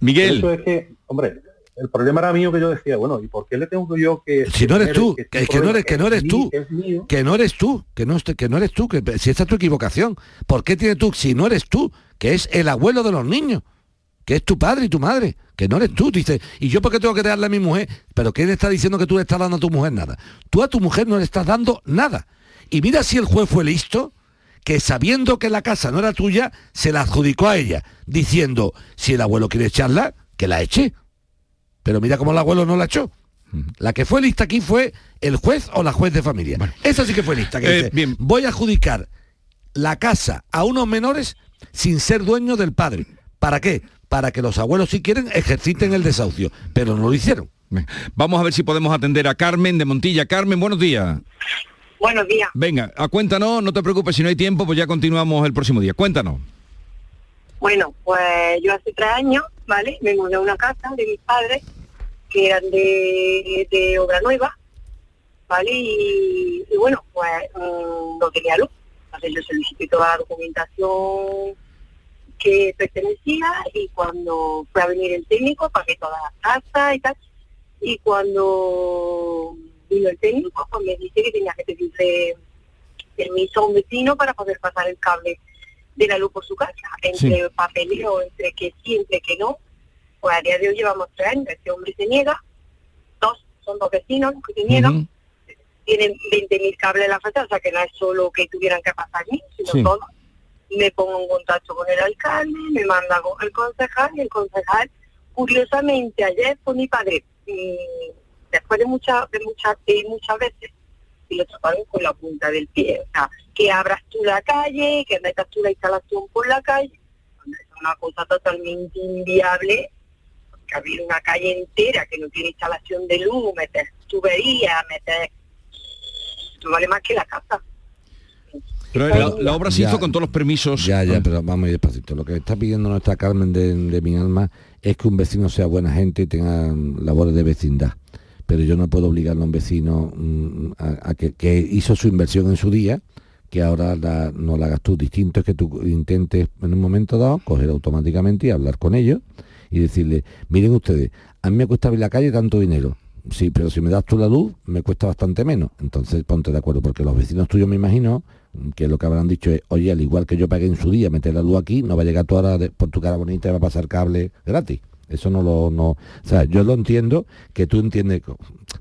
[0.00, 0.38] Miguel.
[0.38, 1.42] Eso es que, hombre,
[1.76, 4.46] el problema era mío que yo decía, bueno, ¿y por qué le tengo yo que...
[4.50, 7.06] Si no eres tú, que, que no eres, que no eres es tú, mío?
[7.08, 9.54] que no eres tú, que no, que no eres tú, que si esta es tu
[9.54, 10.16] equivocación,
[10.46, 13.62] ¿por qué tienes tú si no eres tú, que es el abuelo de los niños?
[14.24, 16.10] que es tu padre y tu madre, que no eres tú.
[16.10, 17.88] Dice, ¿y yo por qué tengo que darle a mi mujer?
[18.14, 20.18] Pero ¿quién está diciendo que tú le estás dando a tu mujer nada?
[20.50, 22.26] Tú a tu mujer no le estás dando nada.
[22.70, 24.12] Y mira si el juez fue listo,
[24.64, 29.14] que sabiendo que la casa no era tuya, se la adjudicó a ella, diciendo, si
[29.14, 30.94] el abuelo quiere echarla, que la eche.
[31.82, 33.10] Pero mira cómo el abuelo no la echó.
[33.78, 36.56] La que fue lista aquí fue el juez o la juez de familia.
[36.82, 37.60] Esa sí que fue lista.
[37.60, 39.08] Que Eh, dice, voy a adjudicar
[39.74, 41.36] la casa a unos menores
[41.70, 43.06] sin ser dueño del padre.
[43.38, 43.82] ¿Para qué?
[44.08, 46.50] Para que los abuelos, si quieren, ejerciten el desahucio.
[46.72, 47.50] Pero no lo hicieron.
[48.14, 50.26] Vamos a ver si podemos atender a Carmen de Montilla.
[50.26, 51.18] Carmen, buenos días.
[52.00, 52.48] Buenos días.
[52.54, 55.80] Venga, a cuéntanos, no te preocupes, si no hay tiempo, pues ya continuamos el próximo
[55.80, 55.94] día.
[55.94, 56.40] Cuéntanos.
[57.62, 59.96] Bueno, pues yo hace tres años, ¿vale?
[60.00, 61.62] Me mudé a una casa de mis padres
[62.28, 64.58] que eran de, obra nueva,
[65.46, 65.70] ¿vale?
[65.72, 68.68] Y, bueno, pues mm, no tenía luz.
[69.04, 71.56] Entonces yo solicité toda la documentación
[72.36, 77.16] que pertenecía y cuando fue a venir el técnico pagué toda la casa y tal.
[77.80, 79.56] Y cuando
[79.88, 82.36] vino el técnico, pues me dice que tenía que pedirle
[83.16, 85.38] permiso a un vecino para poder pasar el cable
[85.96, 86.72] de la luz por su casa.
[87.02, 87.42] Entre Sí.
[87.54, 89.58] papeleo, entre que sí, entre que no.
[90.20, 91.46] Pues a día de hoy llevamos tres años.
[91.48, 92.42] Este hombre se niega.
[93.20, 95.08] Dos, son dos vecinos que se niegan.
[95.84, 98.94] Tienen 20.000 cables en la fachada, o sea que no es solo que tuvieran que
[98.94, 99.82] pasar allí, sino Sí.
[99.82, 100.00] todo.
[100.70, 104.90] Me pongo en contacto con el alcalde, me manda con el concejal y el concejal,
[105.34, 108.12] curiosamente, ayer fue mi padre, mm,
[108.52, 110.70] después de muchas de muchas de muchas veces,
[111.32, 113.00] y lo taparon con la punta del pie.
[113.02, 116.92] O sea, que abras tú la calle, que metas tú la instalación por la calle.
[117.46, 119.90] Es una cosa totalmente inviable,
[120.50, 125.30] porque abrir una calle entera que no tiene instalación de luz, meter tuberías, meter...
[126.54, 127.60] Esto vale más que la casa.
[128.92, 129.88] Pero la, la obra se Ya.
[129.88, 130.84] hizo con todos los permisos.
[130.84, 132.14] Ya, ya, pero vamos a ir despacito.
[132.14, 134.50] Lo que está pidiendo nuestra Carmen de, de mi alma
[134.82, 136.72] es que un vecino sea buena gente y tenga
[137.02, 137.92] labores de vecindad.
[138.46, 142.56] Pero yo no puedo obligarle a un vecino mm, a, que, hizo su inversión en
[142.56, 143.00] su día,
[143.50, 144.96] que ahora la- no la hagas tú.
[144.96, 149.20] Distinto es que tú intentes en un momento dado coger automáticamente y hablar con ellos
[149.70, 151.10] y decirle, miren ustedes,
[151.42, 152.96] a mí me cuesta abrir la calle tanto dinero.
[153.30, 155.70] Sí, pero si me das tú la luz, me cuesta bastante menos.
[155.80, 158.24] Entonces ponte de acuerdo, porque los vecinos tuyos me imagino
[158.74, 161.08] que lo que habrán dicho es, oye, al igual que yo pagué en su día
[161.08, 163.52] meter la luz aquí, no va a llegar tú ahora por tu cara bonita y
[163.52, 164.80] va a pasar cable gratis.
[165.12, 168.22] Eso no lo, no, o sea, yo lo entiendo que tú entiendes,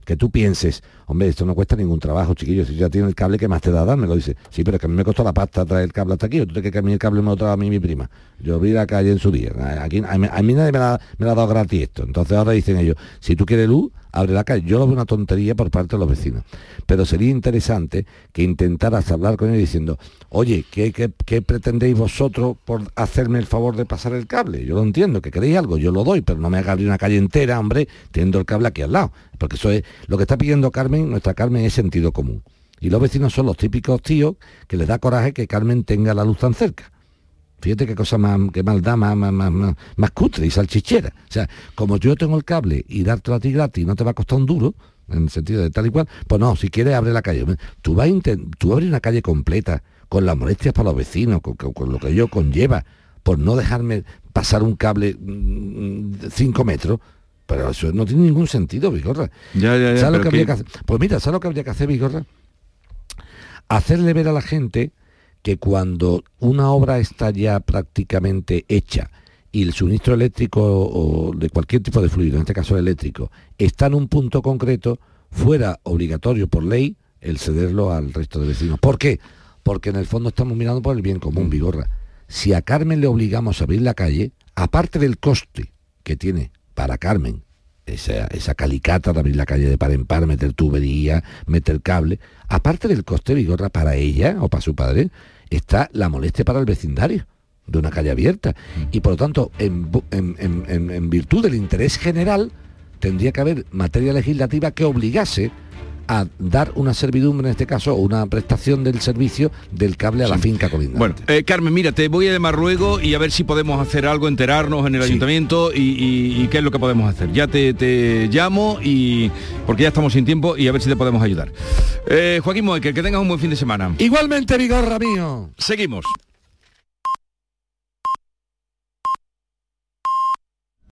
[0.06, 3.38] que tú pienses, hombre, esto no cuesta ningún trabajo, chiquillo, si ya tiene el cable,
[3.38, 4.16] ¿qué más te da dármelo?
[4.16, 6.26] Dice, sí, pero es que a mí me costó la pasta traer el cable hasta
[6.26, 7.80] aquí, ¿o tú te que a mí el cable me lo trae a mí mi
[7.80, 8.10] prima?
[8.39, 11.36] Yo vi la calle en su día, aquí, a, mí, nadie me la, me ha
[11.36, 14.64] dado gratis esto, entonces ahora dicen ellos, si tú quieres luz, abre la calle.
[14.66, 16.44] Yo lo veo una tontería por parte de los vecinos,
[16.86, 19.98] pero sería interesante que intentaras hablar con ellos diciendo,
[20.30, 24.66] oye, ¿qué, pretendéis vosotros por hacerme el favor de pasar el cable?
[24.66, 27.18] Yo lo entiendo, que queréis algo, yo lo doy, pero no me abrir una calle
[27.18, 29.12] entera, hombre, teniendo el cable aquí al lado,
[29.42, 32.44] porque eso es lo que está pidiendo Carmen, nuestra Carmen es sentido común.
[32.80, 34.36] Y los vecinos son los típicos tíos
[34.68, 36.92] que les da coraje que Carmen tenga la luz tan cerca.
[37.60, 41.10] Fíjate qué cosa más, qué maldad más, más, más, más, cutre y salchichera.
[41.10, 44.12] O sea, como yo tengo el cable y dártelo a ti gratis no te va
[44.12, 44.76] a costar un duro,
[45.10, 47.44] en el sentido de tal y cual, pues no, si quieres abre la calle.
[47.82, 51.92] Tú vas a abres una calle completa con las molestias para los vecinos, con, con
[51.92, 52.86] lo que ello conlleva,
[53.24, 55.18] por no dejarme pasar un cable
[56.30, 57.00] 5 metros,
[57.52, 59.30] pero eso no tiene ningún sentido, Vigorra.
[59.54, 60.66] Ya, ya, ya, ¿Sabes lo pero que habría que- que hacer?
[60.86, 62.26] Pues mira, ¿sabes lo que habría que hacer, Vigorra?
[63.70, 64.91] Hacerle ver a la gente
[65.41, 69.10] que cuando una obra está ya prácticamente hecha
[69.52, 73.32] y el suministro eléctrico o de cualquier tipo de fluido, en este caso el eléctrico,
[73.58, 74.99] está en un punto concreto,
[75.32, 78.80] fuera obligatorio por ley el cederlo al resto de vecinos.
[78.80, 79.20] ¿Por qué?
[79.64, 81.89] Porque en el fondo estamos mirando por el bien común, Vigorra.
[82.28, 85.72] Si a Carmen le obligamos a abrir la calle, aparte del coste
[86.04, 87.44] que tiene para Carmen,
[87.86, 92.20] esa, esa calicata de abrir la calle de par en par, meter tubería, meter cable,
[92.48, 95.10] aparte del coste Vigorra para ella o para su padre,
[95.50, 97.26] está la molestia para el vecindario
[97.68, 98.56] de una calle abierta.
[98.92, 102.52] Y por lo tanto, en- en- en virtud del interés general,
[103.00, 105.52] tendría que haber materia legislativa que obligase
[106.20, 110.38] a dar una servidumbre, en este caso, una prestación del servicio del cable a la
[110.38, 110.99] finca colindante.
[110.99, 114.05] Bueno, eh, Carmen, mira, te voy a llamar luego y a ver si podemos hacer
[114.05, 117.32] algo, enterarnos en el ayuntamiento y, y- y qué es lo que podemos hacer.
[117.32, 119.32] Ya te, te llamo y
[119.66, 121.51] porque ya estamos sin tiempo y a ver si te podemos ayudar.
[122.07, 123.95] Eh, Joaquín Moekel, que tengas un buen fin de semana.
[123.97, 125.49] Igualmente, Vigorra mío.
[125.57, 126.03] Seguimos.